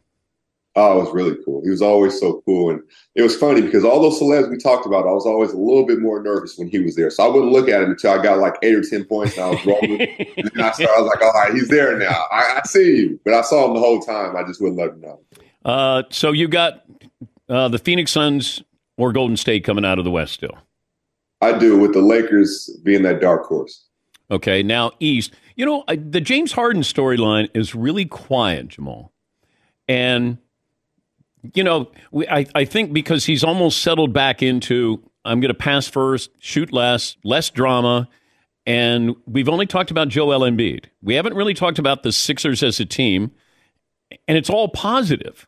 [0.76, 1.62] Oh, it was really cool.
[1.64, 2.70] He was always so cool.
[2.70, 2.80] And
[3.16, 5.84] it was funny because all those celebs we talked about, I was always a little
[5.84, 7.10] bit more nervous when he was there.
[7.10, 9.46] So I wouldn't look at him until I got like eight or 10 points and
[9.46, 10.00] I was rolling.
[10.00, 12.24] and then I, started, I was like, all right, he's there now.
[12.30, 13.20] I, I, see you.
[13.24, 14.36] But I saw him the whole time.
[14.36, 15.20] I just wouldn't let him know.
[15.64, 16.84] Uh, so you got
[17.48, 18.62] uh, the Phoenix Suns
[18.96, 20.56] or Golden State coming out of the West still?
[21.40, 23.86] I do, with the Lakers being that dark horse.
[24.30, 25.32] Okay, now East.
[25.56, 29.12] You know, the James Harden storyline is really quiet, Jamal.
[29.88, 30.38] And–
[31.54, 35.58] you know, we, I, I think because he's almost settled back into I'm going to
[35.58, 38.08] pass first, shoot less, less drama.
[38.66, 40.86] And we've only talked about Joel Embiid.
[41.02, 43.32] We haven't really talked about the Sixers as a team,
[44.28, 45.46] and it's all positive.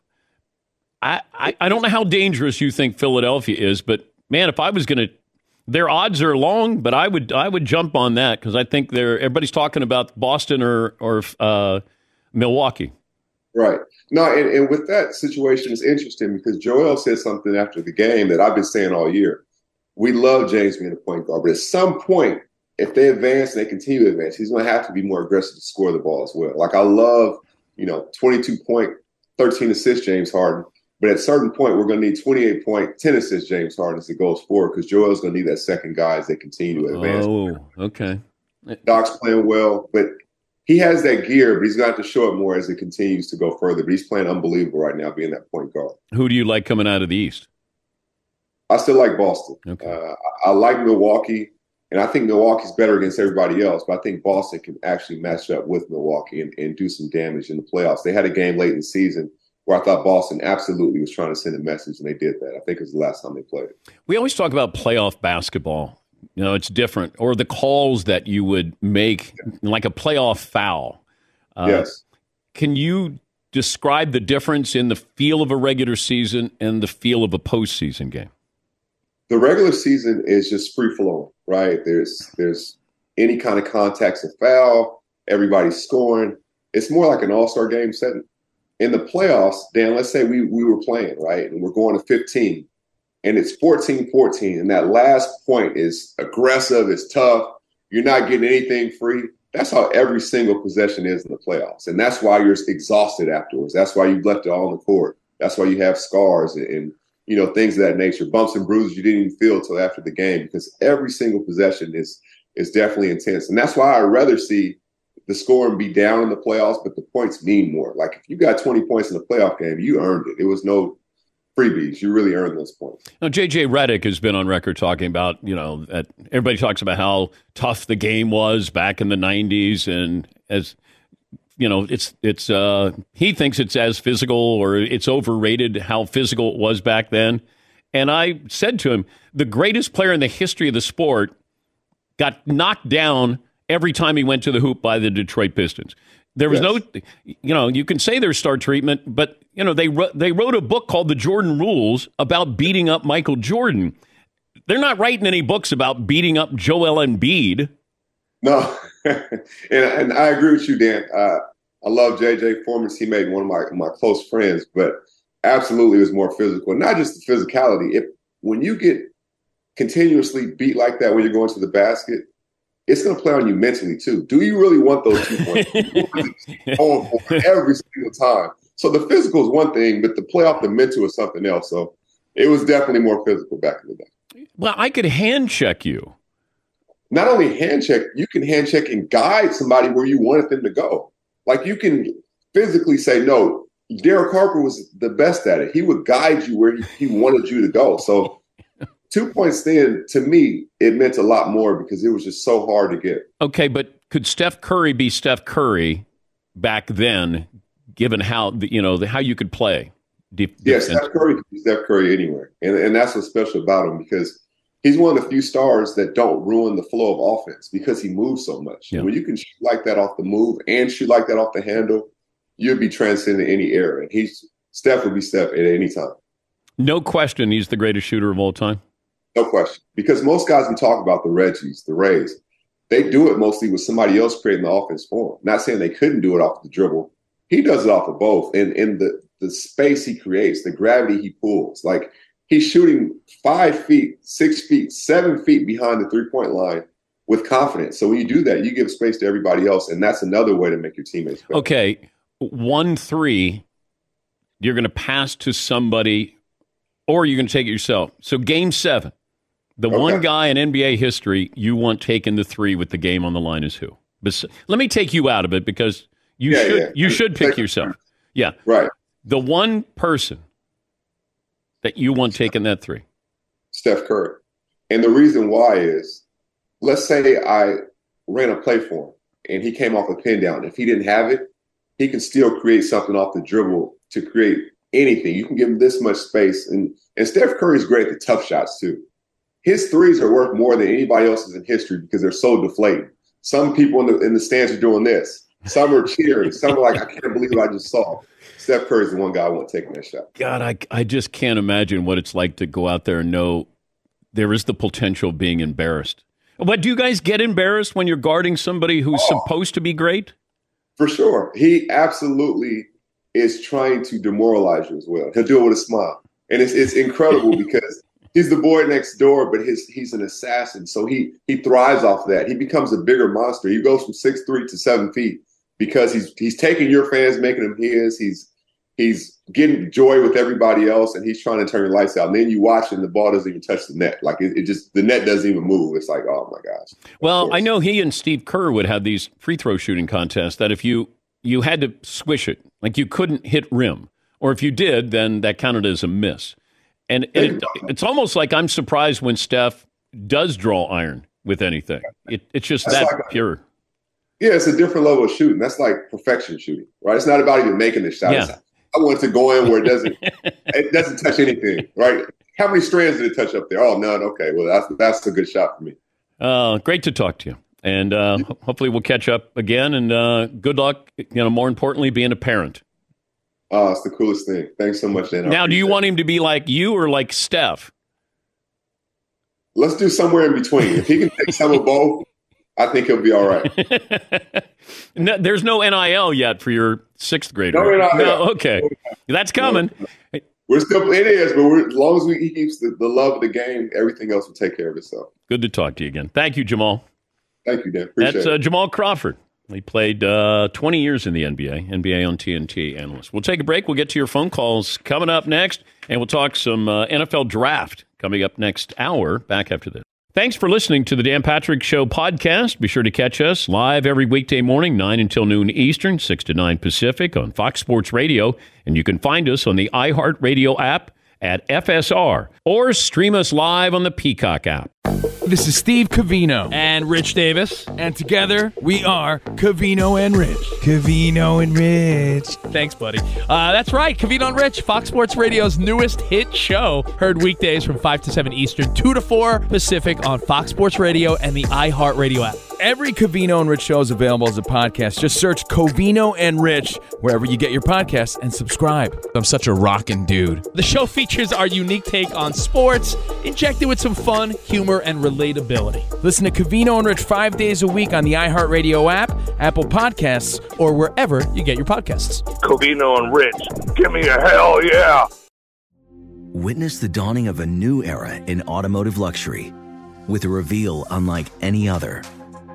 [1.01, 4.71] I, I, I don't know how dangerous you think Philadelphia is, but man, if I
[4.71, 5.13] was going to,
[5.67, 8.91] their odds are long, but I would I would jump on that because I think
[8.91, 11.79] they're everybody's talking about Boston or or uh,
[12.33, 12.91] Milwaukee.
[13.55, 13.79] Right.
[14.11, 18.27] No, and, and with that situation, it's interesting because Joel said something after the game
[18.29, 19.43] that I've been saying all year.
[19.95, 22.41] We love James being a point guard, but at some point,
[22.77, 25.21] if they advance and they continue to advance, he's going to have to be more
[25.21, 26.51] aggressive to score the ball as well.
[26.55, 27.37] Like I love,
[27.75, 28.91] you know, 22 point,
[29.37, 30.65] 13 assists James Harden,
[30.99, 33.99] but at a certain point, we're going to need 28 point, 10 assists James Harden
[33.99, 36.87] as it goes forward because Joel's going to need that second guy as they continue
[36.87, 37.25] to advance.
[37.25, 38.19] Oh, okay.
[38.85, 40.07] Doc's playing well, but
[40.65, 42.77] he has that gear, but he's going to have to show it more as it
[42.77, 43.83] continues to go further.
[43.83, 45.93] But he's playing unbelievable right now, being that point guard.
[46.13, 47.47] Who do you like coming out of the East?
[48.69, 49.57] I still like Boston.
[49.67, 49.85] Okay.
[49.85, 51.51] Uh, I like Milwaukee,
[51.91, 53.83] and I think Milwaukee's better against everybody else.
[53.87, 57.49] But I think Boston can actually match up with Milwaukee and, and do some damage
[57.49, 58.03] in the playoffs.
[58.03, 59.29] They had a game late in the season
[59.65, 62.55] where I thought Boston absolutely was trying to send a message, and they did that.
[62.55, 63.69] I think it was the last time they played.
[64.07, 66.02] We always talk about playoff basketball
[66.35, 67.13] you know, it's different.
[67.17, 71.03] Or the calls that you would make, like a playoff foul.
[71.55, 72.03] Uh, yes.
[72.53, 73.19] Can you
[73.51, 77.39] describe the difference in the feel of a regular season and the feel of a
[77.39, 78.29] postseason game?
[79.29, 81.79] The regular season is just free flowing, right?
[81.85, 82.77] There's there's
[83.17, 86.35] any kind of context of foul, everybody's scoring.
[86.73, 88.23] It's more like an all star game setting.
[88.79, 91.49] In the playoffs, Dan, let's say we we were playing, right?
[91.49, 92.67] And we're going to 15
[93.23, 94.59] and it's 14 14.
[94.59, 97.53] And that last point is aggressive, it's tough.
[97.89, 99.23] You're not getting anything free.
[99.53, 101.87] That's how every single possession is in the playoffs.
[101.87, 103.73] And that's why you're exhausted afterwards.
[103.73, 105.17] That's why you've left it all on the court.
[105.39, 106.93] That's why you have scars and, and
[107.27, 110.01] you know, things of that nature, bumps and bruises you didn't even feel till after
[110.01, 112.19] the game because every single possession is
[112.55, 113.49] is definitely intense.
[113.49, 114.77] And that's why I'd rather see
[115.27, 117.93] the scoring be down in the playoffs, but the points mean more.
[117.95, 120.41] Like if you got 20 points in the playoff game, you earned it.
[120.41, 120.97] It was no
[121.57, 122.01] freebies.
[122.01, 123.05] You really earn those points.
[123.21, 126.97] Now, JJ Redick has been on record talking about, you know, that everybody talks about
[126.97, 129.87] how tough the game was back in the 90s.
[129.87, 130.75] And as,
[131.57, 136.53] you know, it's, it's, uh, he thinks it's as physical or it's overrated how physical
[136.53, 137.41] it was back then.
[137.93, 141.35] And I said to him, the greatest player in the history of the sport
[142.17, 143.39] got knocked down
[143.69, 145.95] every time he went to the hoop by the Detroit Pistons.
[146.35, 146.83] There was yes.
[146.95, 150.55] no, you know, you can say there's star treatment, but you know they they wrote
[150.55, 153.95] a book called The Jordan Rules about beating up Michael Jordan.
[154.67, 157.69] They're not writing any books about beating up Joel Embiid.
[158.41, 159.41] No, and,
[159.71, 161.05] and I agree with you, Dan.
[161.15, 161.39] Uh,
[161.85, 164.93] I love JJ, former teammate, one of my my close friends, but
[165.43, 166.73] absolutely was more physical.
[166.73, 167.93] Not just the physicality.
[167.93, 168.05] If
[168.41, 169.01] when you get
[169.75, 172.21] continuously beat like that when you're going to the basket,
[172.87, 174.25] it's going to play on you mentally too.
[174.25, 175.71] Do you really want those two points
[176.79, 177.09] on
[177.45, 178.51] every single time?
[178.75, 181.69] So the physical is one thing, but the playoff, the mental is something else.
[181.69, 181.95] So
[182.35, 184.47] it was definitely more physical back in the day.
[184.57, 186.15] Well, I could hand check you.
[187.11, 190.63] Not only hand check, you can hand check and guide somebody where you wanted them
[190.63, 191.11] to go.
[191.45, 192.13] Like you can
[192.53, 193.65] physically say, no,
[193.97, 195.71] Derek Harper was the best at it.
[195.73, 197.97] He would guide you where he, he wanted you to go.
[197.97, 198.41] So
[199.13, 202.65] two points then, to me, it meant a lot more because it was just so
[202.65, 203.29] hard to get.
[203.39, 206.05] Okay, but could Steph Curry be Steph Curry
[206.55, 207.47] back then,
[207.95, 209.91] given how you know how you could play?
[210.33, 213.61] Deep, yes, yeah, Steph Curry could be Steph Curry anywhere, and and that's what's special
[213.61, 214.39] about him because
[214.81, 218.09] he's one of the few stars that don't ruin the flow of offense because he
[218.09, 218.91] moves so much.
[218.91, 219.01] Yeah.
[219.01, 221.61] When you can shoot like that off the move and shoot like that off the
[221.61, 222.09] handle,
[222.57, 224.01] you'd be transcending any era.
[224.01, 226.13] And he's Steph would be Steph at any time.
[226.79, 228.81] No question, he's the greatest shooter of all time.
[229.35, 229.83] No question.
[229.95, 232.35] Because most guys we talk about, the Reggies, the Rays,
[232.89, 235.39] they do it mostly with somebody else creating the offense for them.
[235.43, 237.11] Not saying they couldn't do it off the dribble.
[237.47, 238.55] He does it off of both.
[238.55, 241.83] And in the the space he creates, the gravity he pulls.
[241.83, 242.11] Like
[242.47, 246.85] he's shooting five feet, six feet, seven feet behind the three point line
[247.27, 247.99] with confidence.
[247.99, 250.69] So when you do that, you give space to everybody else, and that's another way
[250.69, 251.55] to make your teammates better.
[251.55, 252.09] Okay,
[252.39, 253.65] one three,
[254.59, 256.37] you're going to pass to somebody,
[257.07, 258.11] or you're going to take it yourself.
[258.21, 259.11] So game seven,
[259.77, 259.97] the Okay.
[259.97, 263.39] one guy in NBA history you want taking the three with the game on the
[263.39, 263.97] line is who?
[264.21, 266.07] Bes- Let me take you out of it because
[266.37, 266.91] you Yeah, should yeah.
[266.95, 267.95] you should pick yourself.
[268.33, 268.89] Yeah, Right.
[269.25, 270.39] the one person
[271.81, 273.01] that you want taking that three.
[273.71, 274.35] Steph Curry.
[274.89, 276.23] And the reason why is,
[276.81, 277.77] let's say I
[278.27, 279.13] ran a play for him
[279.49, 280.63] and he came off a pin down.
[280.65, 281.51] If he didn't have it,
[281.97, 284.59] he can still create something off the dribble to create
[284.93, 285.35] anything.
[285.35, 286.67] You can give him this much space.
[286.69, 289.01] And, and Steph Curry's great at the tough shots too.
[289.63, 293.09] His threes are worth more than anybody else's in history because they're so deflated.
[293.41, 295.47] Some people in the, in the stands are doing this.
[295.65, 296.51] Some are cheering.
[296.51, 298.19] Some are like, I can't believe what I just saw.
[298.57, 300.33] Steph Curry's the one guy I want taking that shot.
[300.33, 303.67] God, I, I just can't imagine what it's like to go out there and know
[304.33, 306.23] there is the potential of being embarrassed.
[306.57, 309.41] But do you guys get embarrassed when you're guarding somebody who's oh.
[309.43, 310.33] supposed to be great?
[310.97, 311.51] For sure.
[311.55, 312.85] He absolutely
[313.33, 315.31] is trying to demoralize you as well.
[315.33, 316.21] He'll do it with a smile.
[316.49, 318.02] And it's it's incredible because
[318.33, 320.87] he's the boy next door, but his he's an assassin.
[320.87, 322.47] So he he thrives off that.
[322.47, 323.69] He becomes a bigger monster.
[323.69, 325.41] He goes from six three to seven feet
[325.77, 328.17] because he's he's taking your fans, making them his.
[328.17, 328.49] He's
[328.97, 332.27] he's getting joy with everybody else, and he's trying to turn your lights out.
[332.27, 334.19] And then you watch, and the ball doesn't even touch the net.
[334.21, 335.95] Like it, it just the net doesn't even move.
[335.95, 336.89] It's like, oh my gosh.
[337.21, 340.71] Well, I know he and Steve Kerr would have these free throw shooting contests that
[340.71, 341.09] if you
[341.43, 344.09] you had to swish it, like you couldn't hit rim,
[344.39, 346.55] or if you did, then that counted as a miss.
[347.09, 349.85] And, it, it's almost like I'm surprised when Steph
[350.27, 352.01] does draw iron with anything.
[352.29, 353.59] It, it's just That's that like a- pure.
[354.39, 355.57] Yeah, it's a different level of shooting.
[355.57, 357.15] That's like perfection shooting, right?
[357.15, 358.33] It's not about even making the shot.
[358.33, 358.57] Yeah.
[358.95, 362.25] I want it to go in where it doesn't it doesn't touch anything, right?
[362.57, 363.81] How many strands did it touch up there?
[363.81, 364.21] Oh, none.
[364.21, 365.95] Okay, well that's that's a good shot for me.
[366.39, 367.57] Uh, great to talk to you.
[367.83, 369.93] And uh, hopefully we'll catch up again.
[369.93, 372.81] And uh, good luck, you know, more importantly, being a parent.
[373.73, 374.69] Oh, it's the coolest thing.
[374.77, 375.47] Thanks so much, Dan.
[375.47, 377.91] I Now, do you appreciate want him to be like you or like Steph?
[379.75, 380.89] Let's do somewhere in between.
[380.89, 382.23] If he can take some of both,
[382.77, 384.63] I think he'll be all right.
[385.15, 387.81] No, there's no NIL yet for your sixth grader.
[387.81, 388.17] No NIL.
[388.17, 388.81] No, okay.
[389.29, 389.89] That's coming.
[390.67, 393.35] We're still it is, but we're, as long as we he keeps the, the love
[393.35, 395.29] of the game, everything else will take care of itself.
[395.47, 396.29] Good to talk to you again.
[396.33, 397.05] Thank you, Jamal.
[397.65, 398.03] Thank you, Dan.
[398.03, 398.57] Appreciate That's uh.
[398.57, 399.37] Jamal Crawford.
[399.69, 403.31] He played uh, 20 years in the NBA, NBA on TNT analyst.
[403.31, 403.87] We'll take a break.
[403.87, 407.47] We'll get to your phone calls coming up next, and we'll talk some uh, NFL
[407.47, 409.39] draft coming up next hour.
[409.39, 410.03] Back after this.
[410.33, 412.79] Thanks for listening to the Dan Patrick Show podcast.
[412.79, 416.55] Be sure to catch us live every weekday morning, 9 until noon Eastern, 6 to
[416.55, 418.55] 9 Pacific on Fox Sports Radio.
[418.87, 421.11] And you can find us on the iHeartRadio app
[421.43, 424.89] at FSR or stream us live on the Peacock app.
[425.45, 430.57] This is Steve Covino and Rich Davis, and together we are Covino and Rich.
[430.81, 432.47] Covino and Rich.
[432.71, 433.19] Thanks, buddy.
[433.49, 437.03] Uh, that's right, Covino and Rich, Fox Sports Radio's newest hit show.
[437.19, 441.35] Heard weekdays from 5 to 7 Eastern, 2 to 4 Pacific on Fox Sports Radio
[441.35, 442.72] and the iHeartRadio app.
[442.83, 445.17] Every Covino and Rich show is available as a podcast.
[445.17, 449.17] Just search Covino and Rich wherever you get your podcasts and subscribe.
[449.33, 450.67] I'm such a rockin' dude.
[450.73, 453.15] The show features our unique take on sports,
[453.45, 456.03] injected with some fun, humor, and relatability.
[456.23, 460.59] Listen to Covino and Rich five days a week on the iHeartRadio app, Apple Podcasts,
[460.77, 462.43] or wherever you get your podcasts.
[462.63, 465.27] Covino and Rich, give me a hell yeah!
[466.51, 469.73] Witness the dawning of a new era in automotive luxury
[470.27, 472.21] with a reveal unlike any other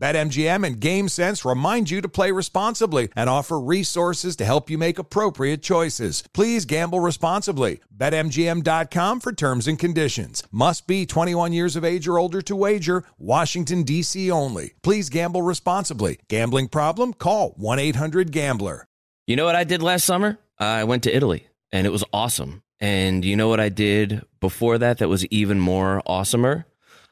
[0.00, 4.98] BetMGM and GameSense remind you to play responsibly and offer resources to help you make
[4.98, 6.24] appropriate choices.
[6.32, 7.80] Please gamble responsibly.
[7.94, 10.42] BetMGM.com for terms and conditions.
[10.50, 13.04] Must be 21 years of age or older to wager.
[13.18, 14.30] Washington, D.C.
[14.30, 14.72] only.
[14.82, 16.18] Please gamble responsibly.
[16.28, 17.12] Gambling problem?
[17.12, 18.86] Call 1 800 Gambler.
[19.26, 20.38] You know what I did last summer?
[20.58, 22.62] I went to Italy and it was awesome.
[22.80, 26.64] And you know what I did before that that was even more awesomer?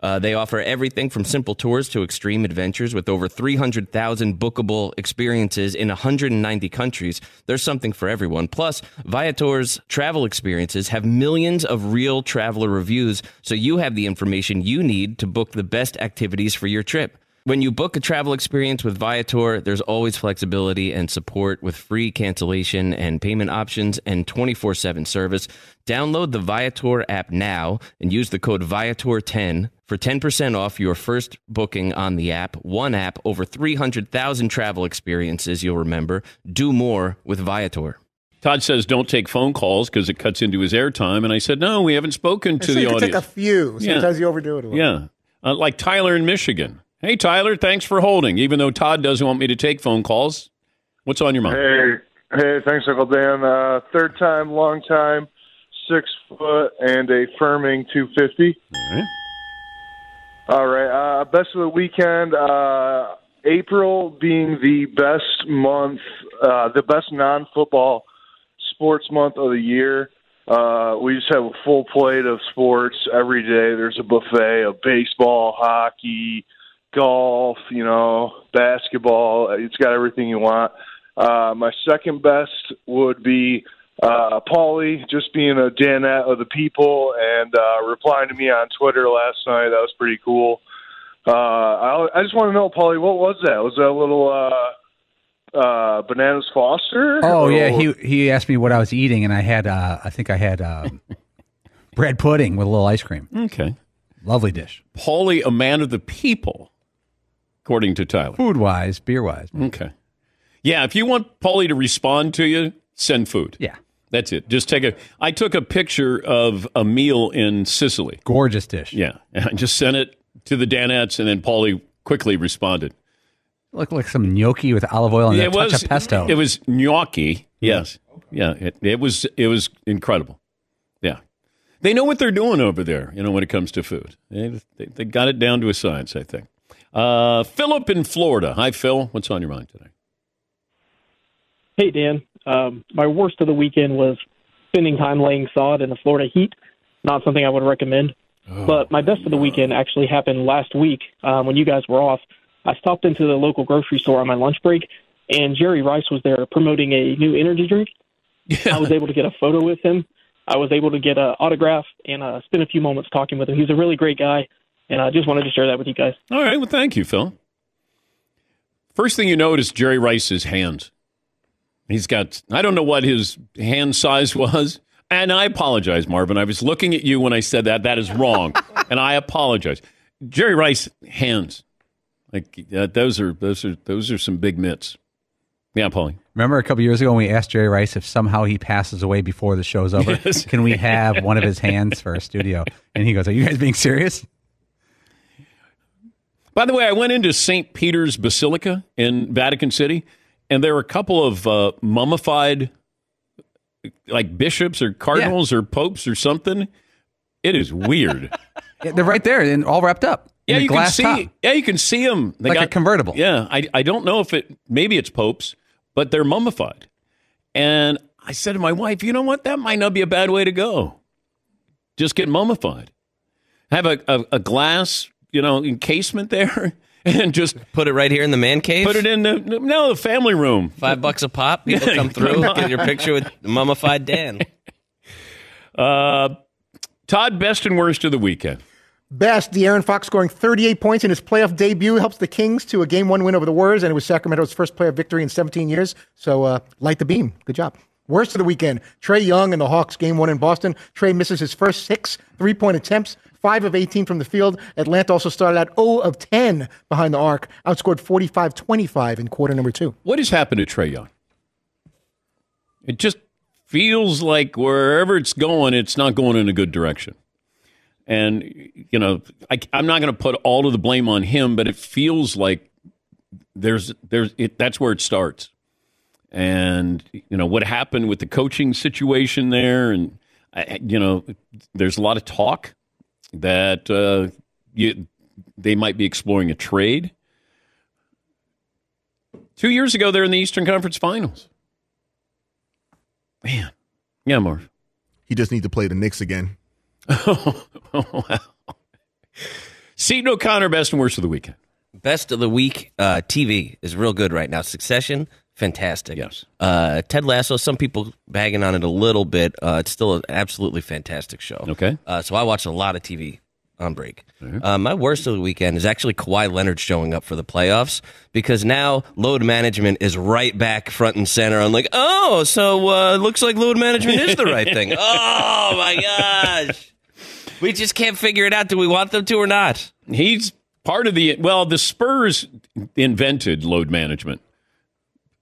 [0.00, 5.74] Uh, they offer everything from simple tours to extreme adventures with over 300,000 bookable experiences
[5.74, 7.20] in 190 countries.
[7.46, 8.48] There's something for everyone.
[8.48, 14.62] Plus, Viator's travel experiences have millions of real traveler reviews, so you have the information
[14.62, 17.18] you need to book the best activities for your trip.
[17.48, 22.12] When you book a travel experience with Viator, there's always flexibility and support with free
[22.12, 25.48] cancellation and payment options and 24 7 service.
[25.86, 31.38] Download the Viator app now and use the code Viator10 for 10% off your first
[31.48, 32.56] booking on the app.
[32.56, 36.22] One app, over 300,000 travel experiences you'll remember.
[36.52, 37.98] Do more with Viator.
[38.42, 41.24] Todd says don't take phone calls because it cuts into his airtime.
[41.24, 43.14] And I said, no, we haven't spoken to So the you can audience.
[43.14, 43.78] take a few.
[43.80, 43.94] Yeah.
[43.94, 44.78] Sometimes you overdo it a little.
[44.78, 45.06] Yeah.
[45.42, 46.82] Uh, like Tyler in Michigan.
[47.00, 48.38] Hey, Tyler, thanks for holding.
[48.38, 50.50] Even though Todd doesn't want me to take phone calls,
[51.04, 51.56] what's on your mind?
[51.56, 53.44] Hey, hey, thanks, Uncle Dan.
[53.44, 55.28] Uh, third time, long time,
[55.88, 58.56] six foot, and a firming 250.
[58.74, 59.08] All right.
[60.48, 61.20] All right.
[61.20, 62.34] Uh, best of the weekend.
[62.34, 66.00] Uh, April being the best month,
[66.42, 68.04] uh, the best non-football
[68.72, 70.10] sports month of the year.
[70.48, 73.76] Uh, we just have a full plate of sports every day.
[73.76, 76.44] There's a buffet of baseball, hockey,
[76.94, 79.50] golf, you know, basketball.
[79.50, 80.72] It's got everything you want.
[81.16, 83.64] Uh, my second best would be
[84.02, 88.68] uh, Paulie just being a Danette of the people and uh, replying to me on
[88.78, 89.70] Twitter last night.
[89.70, 90.60] That was pretty cool.
[91.26, 93.62] Uh, I, I just want to know, Paulie, what was that?
[93.62, 97.20] Was that a little uh, uh, bananas Foster?
[97.22, 100.10] Oh yeah, he he asked me what I was eating, and I had uh, I
[100.10, 100.88] think I had uh,
[101.94, 103.28] bread pudding with a little ice cream.
[103.36, 103.74] Okay.
[104.24, 104.82] Lovely dish.
[104.96, 106.72] Paulie, a man of the people,
[107.68, 108.34] according to Tyler.
[108.34, 109.50] Food wise, beer wise.
[109.54, 109.90] Okay.
[110.62, 113.58] Yeah, if you want Paulie to respond to you, send food.
[113.60, 113.76] Yeah.
[114.10, 114.48] That's it.
[114.48, 114.94] Just take a.
[115.20, 118.20] I took a picture of a meal in Sicily.
[118.24, 118.94] Gorgeous dish.
[118.94, 122.94] Yeah, and I just sent it to the Danettes, and then Paulie quickly responded.
[123.72, 126.26] Looked like some gnocchi with olive oil and Yeah, a touch of pesto.
[126.26, 127.48] It was gnocchi.
[127.60, 127.98] Yes.
[128.30, 128.52] Yeah.
[128.52, 129.26] It, it was.
[129.36, 130.40] It was incredible.
[131.02, 131.18] Yeah.
[131.82, 133.12] They know what they're doing over there.
[133.14, 135.74] You know, when it comes to food, they they, they got it down to a
[135.74, 136.16] science.
[136.16, 136.46] I think.
[136.92, 138.54] Uh, Philip in Florida.
[138.54, 139.06] Hi, Phil.
[139.12, 139.88] What's on your mind today?
[141.76, 142.22] Hey, Dan.
[142.46, 144.16] Um, my worst of the weekend was
[144.72, 146.54] spending time laying sod in the Florida heat.
[147.04, 148.14] Not something I would recommend.
[148.66, 152.00] But my best of the weekend actually happened last week um, when you guys were
[152.00, 152.20] off.
[152.64, 154.88] I stopped into the local grocery store on my lunch break,
[155.28, 157.90] and Jerry Rice was there promoting a new energy drink.
[158.64, 160.06] I was able to get a photo with him.
[160.46, 163.50] I was able to get an autograph and uh, spend a few moments talking with
[163.50, 163.58] him.
[163.58, 164.48] He's a really great guy,
[164.88, 166.14] and I just wanted to share that with you guys.
[166.30, 166.56] All right.
[166.56, 167.34] Well, thank you, Phil.
[168.94, 170.90] First thing you notice, Jerry Rice's hands.
[171.88, 174.80] He's got, I don't know what his hand size was.
[175.10, 176.36] And I apologize, Marvin.
[176.36, 177.84] I was looking at you when I said that.
[177.84, 178.52] That is wrong.
[178.90, 179.80] and I apologize.
[180.28, 181.62] Jerry Rice hands.
[182.32, 184.98] Like uh, those are those are those are some big mitts.
[185.74, 186.18] Yeah, Paulie.
[186.34, 189.22] Remember a couple years ago when we asked Jerry Rice if somehow he passes away
[189.22, 190.44] before the show's over, Yes.
[190.44, 192.64] can we have one of his hands for our studio?
[192.94, 194.26] And he goes, "Are you guys being serious?"
[196.58, 197.72] By the way, I went into St.
[197.72, 200.04] Peter's Basilica in Vatican City,
[200.50, 202.70] and there were a couple of uh, mummified,
[204.08, 206.66] like bishops or cardinals or popes or something.
[207.44, 208.34] It is weird.
[208.84, 210.30] Yeah, they're right there and all wrapped up.
[210.46, 211.02] in yeah, you can see.
[211.02, 211.32] top.
[211.42, 212.32] Yeah, you can see them.
[212.38, 213.12] They Like a convertible.
[213.16, 215.56] Yeah, I I don't know if it maybe it's popes,
[215.96, 216.86] but they're mummified.
[217.56, 219.42] And I said to my wife, you know what?
[219.42, 221.00] That might not be a bad way to go.
[221.96, 222.92] Just get mummified.
[223.72, 226.72] Have a, a, a glass, you know, encasement there,
[227.04, 228.86] and just put it right here in the man cave.
[228.86, 230.70] Put it in the no the family room.
[230.70, 231.64] Five bucks a pop.
[231.64, 234.40] People come through, get your picture with mummified Dan.
[235.78, 236.34] Uh,
[237.06, 238.60] Todd, best and worst of the weekend.
[239.10, 242.86] Best, De'Aaron Fox scoring 38 points in his playoff debut helps the Kings to a
[242.86, 245.68] game one win over the Warriors, and it was Sacramento's first playoff victory in 17
[245.68, 245.94] years.
[246.14, 247.32] So, uh, light the beam.
[247.44, 247.76] Good job.
[248.08, 250.74] Worst of the weekend, Trae Young and the Hawks game one in Boston.
[250.94, 254.60] Trae misses his first six three point attempts, five of 18 from the field.
[254.76, 259.54] Atlanta also started out 0 of 10 behind the arc, outscored 45 25 in quarter
[259.54, 259.94] number two.
[260.02, 261.08] What has happened to Trae Young?
[262.84, 263.18] It just
[263.66, 267.14] feels like wherever it's going, it's not going in a good direction.
[268.06, 269.20] And you know,
[269.50, 272.36] I, I'm not going to put all of the blame on him, but it feels
[272.36, 272.70] like
[273.54, 275.50] there's there's it, that's where it starts.
[276.32, 280.18] And you know what happened with the coaching situation there, and
[280.80, 281.24] you know,
[281.74, 282.74] there's a lot of talk
[283.32, 284.34] that uh,
[284.74, 285.06] you,
[285.56, 287.12] they might be exploring a trade.
[289.56, 291.48] Two years ago, they're in the Eastern Conference Finals.
[293.42, 293.70] Man,
[294.24, 294.68] yeah, Marv.
[295.24, 296.56] He just needs to play the Knicks again.
[297.08, 298.38] oh, wow.
[299.96, 301.56] Seton O'Connor, best and worst of the weekend.
[301.94, 304.62] Best of the week uh, TV is real good right now.
[304.62, 305.28] Succession,
[305.58, 306.16] fantastic.
[306.16, 306.44] Yes.
[306.60, 309.54] Uh, Ted Lasso, some people bagging on it a little bit.
[309.60, 311.64] Uh, it's still an absolutely fantastic show.
[311.68, 311.98] Okay.
[312.06, 313.40] Uh, so I watch a lot of TV
[313.80, 314.24] on break.
[314.62, 318.00] Uh, my worst of the weekend is actually Kawhi Leonard showing up for the playoffs
[318.32, 321.60] because now load management is right back front and center.
[321.60, 324.94] I'm like, oh, so uh, looks like load management is the right thing.
[324.98, 326.92] oh my gosh.
[327.60, 328.68] We just can't figure it out.
[328.68, 329.90] Do we want them to or not?
[330.06, 330.52] He's
[330.84, 331.66] part of the well.
[331.66, 332.46] The Spurs
[332.94, 334.40] invented load management,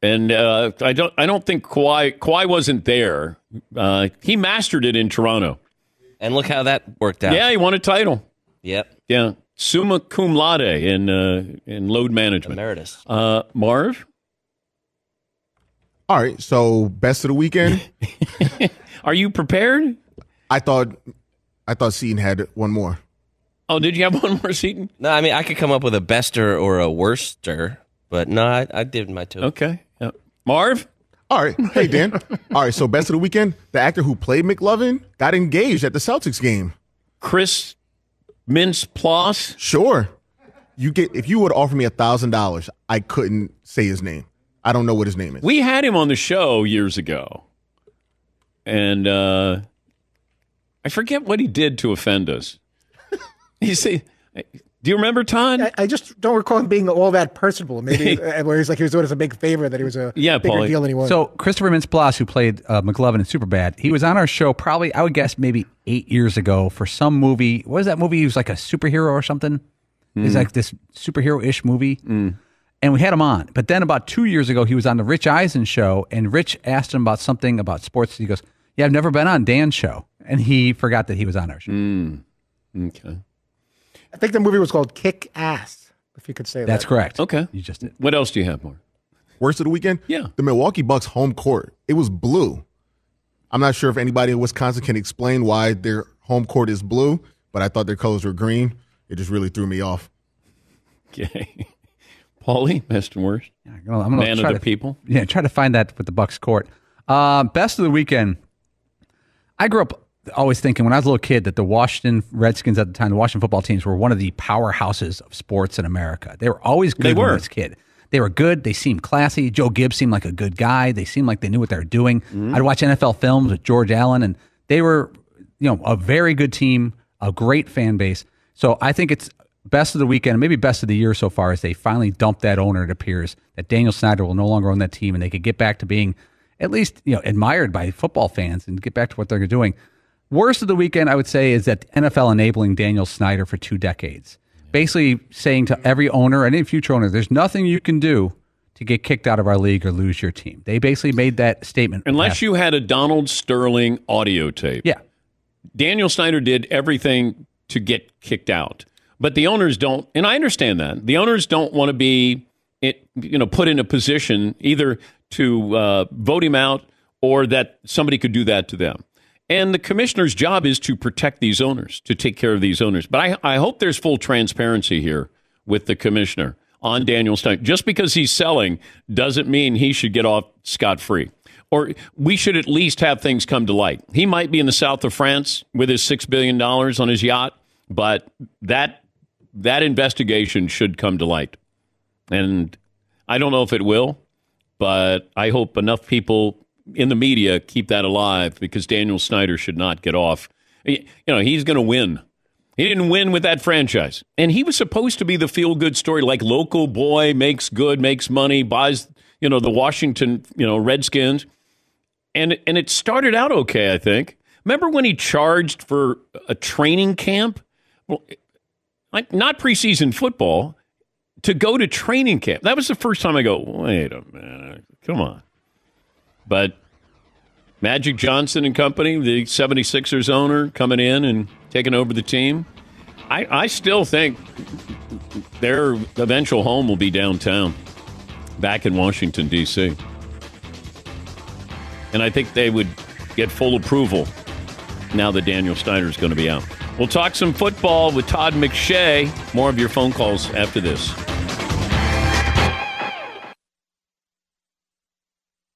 [0.03, 1.13] and uh, I don't.
[1.17, 3.39] I don't think Kawhi Kawhi wasn't there.
[3.75, 5.59] Uh, he mastered it in Toronto,
[6.21, 7.35] and look how that worked out.
[7.35, 8.25] Yeah, he won a title.
[8.63, 8.95] Yep.
[9.09, 12.59] Yeah, summa cum laude in uh, in load management.
[12.59, 13.03] Emeritus.
[13.07, 14.05] Uh, Marv,
[16.09, 17.81] All right, so best of the weekend.
[19.05, 19.97] are you prepared?
[20.51, 20.97] I thought
[21.67, 22.99] I thought Seton had one more.
[23.69, 24.91] Oh, did you have one more, Seton?
[24.99, 27.79] No, I mean I could come up with a bester or a worster,
[28.11, 29.41] but no, I, I did my two.
[29.41, 29.79] Okay, yeah.
[30.47, 30.87] Marv.
[31.29, 32.13] All right, hey Dan.
[32.55, 33.55] All right, so best of the weekend.
[33.73, 36.73] The actor who played McLovin got engaged at the Celtics game.
[37.19, 37.75] Chris
[38.49, 39.57] Mintz Ploss.
[39.59, 40.09] Sure.
[40.77, 44.27] You get if you would offer me a thousand dollars, I couldn't say his name.
[44.65, 45.43] I don't know what his name is.
[45.43, 47.45] We had him on the show years ago,
[48.65, 49.61] and uh,
[50.85, 52.59] I forget what he did to offend us.
[53.61, 54.03] you see,
[54.87, 55.61] do you remember Todd?
[55.61, 57.83] I, I just don't recall him being all that personable.
[57.83, 59.97] Maybe uh, where he's like he was doing us a big favor that he was
[59.97, 60.67] a Yeah, bigger Paulie.
[60.69, 61.09] deal than he was.
[61.09, 64.95] So Christopher Mintz-Plasse, who played uh, McLovin in Superbad, he was on our show probably
[64.95, 67.63] I would guess maybe eight years ago for some movie.
[67.67, 68.19] What was that movie?
[68.19, 69.61] He was like a superhero or something.
[70.15, 70.37] He's Mm.
[70.37, 73.51] like this superhero-ish movie, and we had him on.
[73.55, 76.59] But then about two years ago, he was on the Rich Eisen show, and Rich
[76.65, 78.17] asked him about something about sports.
[78.17, 78.41] He goes,
[78.77, 81.61] "Yeah, I've never been on Dan's show," and he forgot that he was on our
[81.61, 81.73] show.
[81.73, 82.21] Mm.
[82.79, 83.19] Okay,
[84.13, 85.93] I think the movie was called Kick Ass.
[86.17, 86.67] If you could say that.
[86.67, 87.21] That's correct.
[87.21, 87.95] Okay, you just did.
[87.99, 88.81] What else do you have, more?
[89.39, 90.01] Worst of the weekend?
[90.07, 90.29] Yeah.
[90.37, 91.77] The Milwaukee Bucks home court.
[91.89, 92.65] It was blue.
[93.51, 97.23] I'm not sure if anybody in Wisconsin can explain why their home court is blue,
[97.53, 98.75] but I thought their colors were green.
[99.09, 100.11] It just really threw me off.
[101.09, 101.67] Okay,
[102.45, 103.51] Paulie, best and worst.
[103.67, 104.99] I'm gonna, I'm gonna Man of try the to, people.
[105.07, 106.69] Yeah, try to find that with the Bucks court.
[107.07, 108.39] Uh, best of the weekend.
[109.59, 112.79] I grew up always thinking when I was a little kid that the Washington Redskins
[112.79, 115.85] at the time, the Washington football teams were one of the powerhouses of sports in
[115.85, 116.37] America.
[116.39, 117.35] They were always good They when I were.
[117.35, 117.77] was a kid.
[118.11, 118.65] They were good.
[118.65, 119.51] They seemed classy.
[119.51, 120.93] Joe Gibbs seemed like a good guy.
[120.93, 122.21] They seemed like they knew what they were doing.
[122.21, 122.55] Mm-hmm.
[122.55, 124.37] I'd watch NFL films with George Allen, and
[124.69, 125.13] they were,
[125.59, 128.25] you know, a very good team, a great fan base.
[128.55, 129.29] So I think it's
[129.65, 132.43] best of the weekend, maybe best of the year so far, as they finally dumped
[132.43, 132.85] that owner.
[132.85, 135.59] It appears that Daniel Snyder will no longer own that team, and they could get
[135.59, 136.15] back to being
[136.61, 139.75] at least you know admired by football fans and get back to what they're doing.
[140.31, 143.79] Worst of the weekend, I would say, is that NFL enabling Daniel Snyder for two
[143.79, 144.39] decades,
[144.73, 148.33] basically saying to every owner and any future owner, "There's nothing you can do
[148.75, 151.65] to get kicked out of our league or lose your team." They basically made that
[151.65, 152.03] statement.
[152.07, 154.83] Unless you had a Donald Sterling audio tape.
[154.85, 154.99] Yeah.
[155.77, 158.85] Daniel Snyder did everything to get kicked out.
[159.19, 161.07] But the owners don't, and I understand that.
[161.07, 162.47] The owners don't want to be,
[162.83, 164.99] it, you know, put in a position either
[165.31, 166.85] to uh, vote him out
[167.21, 169.05] or that somebody could do that to them.
[169.49, 173.07] And the commissioner's job is to protect these owners, to take care of these owners.
[173.07, 175.31] But I, I hope there's full transparency here
[175.67, 177.63] with the commissioner on Daniel Stein.
[177.63, 178.79] Just because he's selling
[179.13, 181.31] doesn't mean he should get off scot free.
[181.71, 184.01] Or we should at least have things come to light.
[184.13, 187.59] He might be in the south of France with his $6 billion on his yacht,
[187.89, 188.29] but
[188.63, 189.05] that,
[189.55, 191.57] that investigation should come to light.
[192.31, 192.77] And
[193.29, 194.19] I don't know if it will,
[194.79, 199.77] but I hope enough people in the media keep that alive because Daniel Snyder should
[199.77, 200.49] not get off.
[200.85, 202.21] You know, he's going to win.
[202.77, 204.23] He didn't win with that franchise.
[204.37, 208.01] And he was supposed to be the feel good story like local boy makes good,
[208.01, 209.09] makes money, buys,
[209.41, 211.47] you know, the Washington, you know, Redskins.
[212.35, 214.37] And and it started out okay, I think.
[214.65, 216.19] Remember when he charged for
[216.49, 217.61] a training camp?
[218.09, 218.23] Well,
[219.13, 220.77] like not preseason football,
[221.43, 222.63] to go to training camp.
[222.63, 225.43] That was the first time I go, wait a minute, come on.
[226.47, 226.77] But
[227.81, 232.67] Magic Johnson and company, the 76ers owner, coming in and taking over the team.
[233.29, 234.39] I, I still think
[235.61, 237.75] their eventual home will be downtown,
[238.61, 239.97] back in Washington, D.C.
[242.13, 242.89] And I think they would
[243.35, 244.27] get full approval
[245.15, 246.65] now that Daniel Snyder is going to be out.
[246.99, 249.31] We'll talk some football with Todd McShay.
[249.55, 251.13] More of your phone calls after this.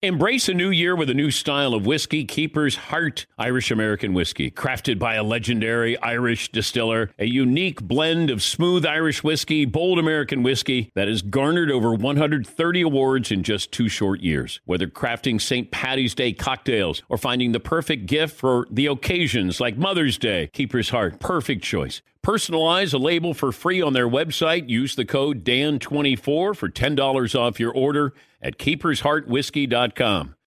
[0.00, 4.48] Embrace a new year with a new style of whiskey, Keeper's Heart Irish American Whiskey.
[4.48, 10.44] Crafted by a legendary Irish distiller, a unique blend of smooth Irish whiskey, bold American
[10.44, 14.60] whiskey that has garnered over 130 awards in just two short years.
[14.66, 15.68] Whether crafting St.
[15.72, 20.90] Patty's Day cocktails or finding the perfect gift for the occasions like Mother's Day, Keeper's
[20.90, 22.02] Heart, perfect choice.
[22.28, 24.68] Personalize a label for free on their website.
[24.68, 28.12] Use the code DAN24 for $10 off your order
[28.42, 30.34] at keepersheartwhiskey.com.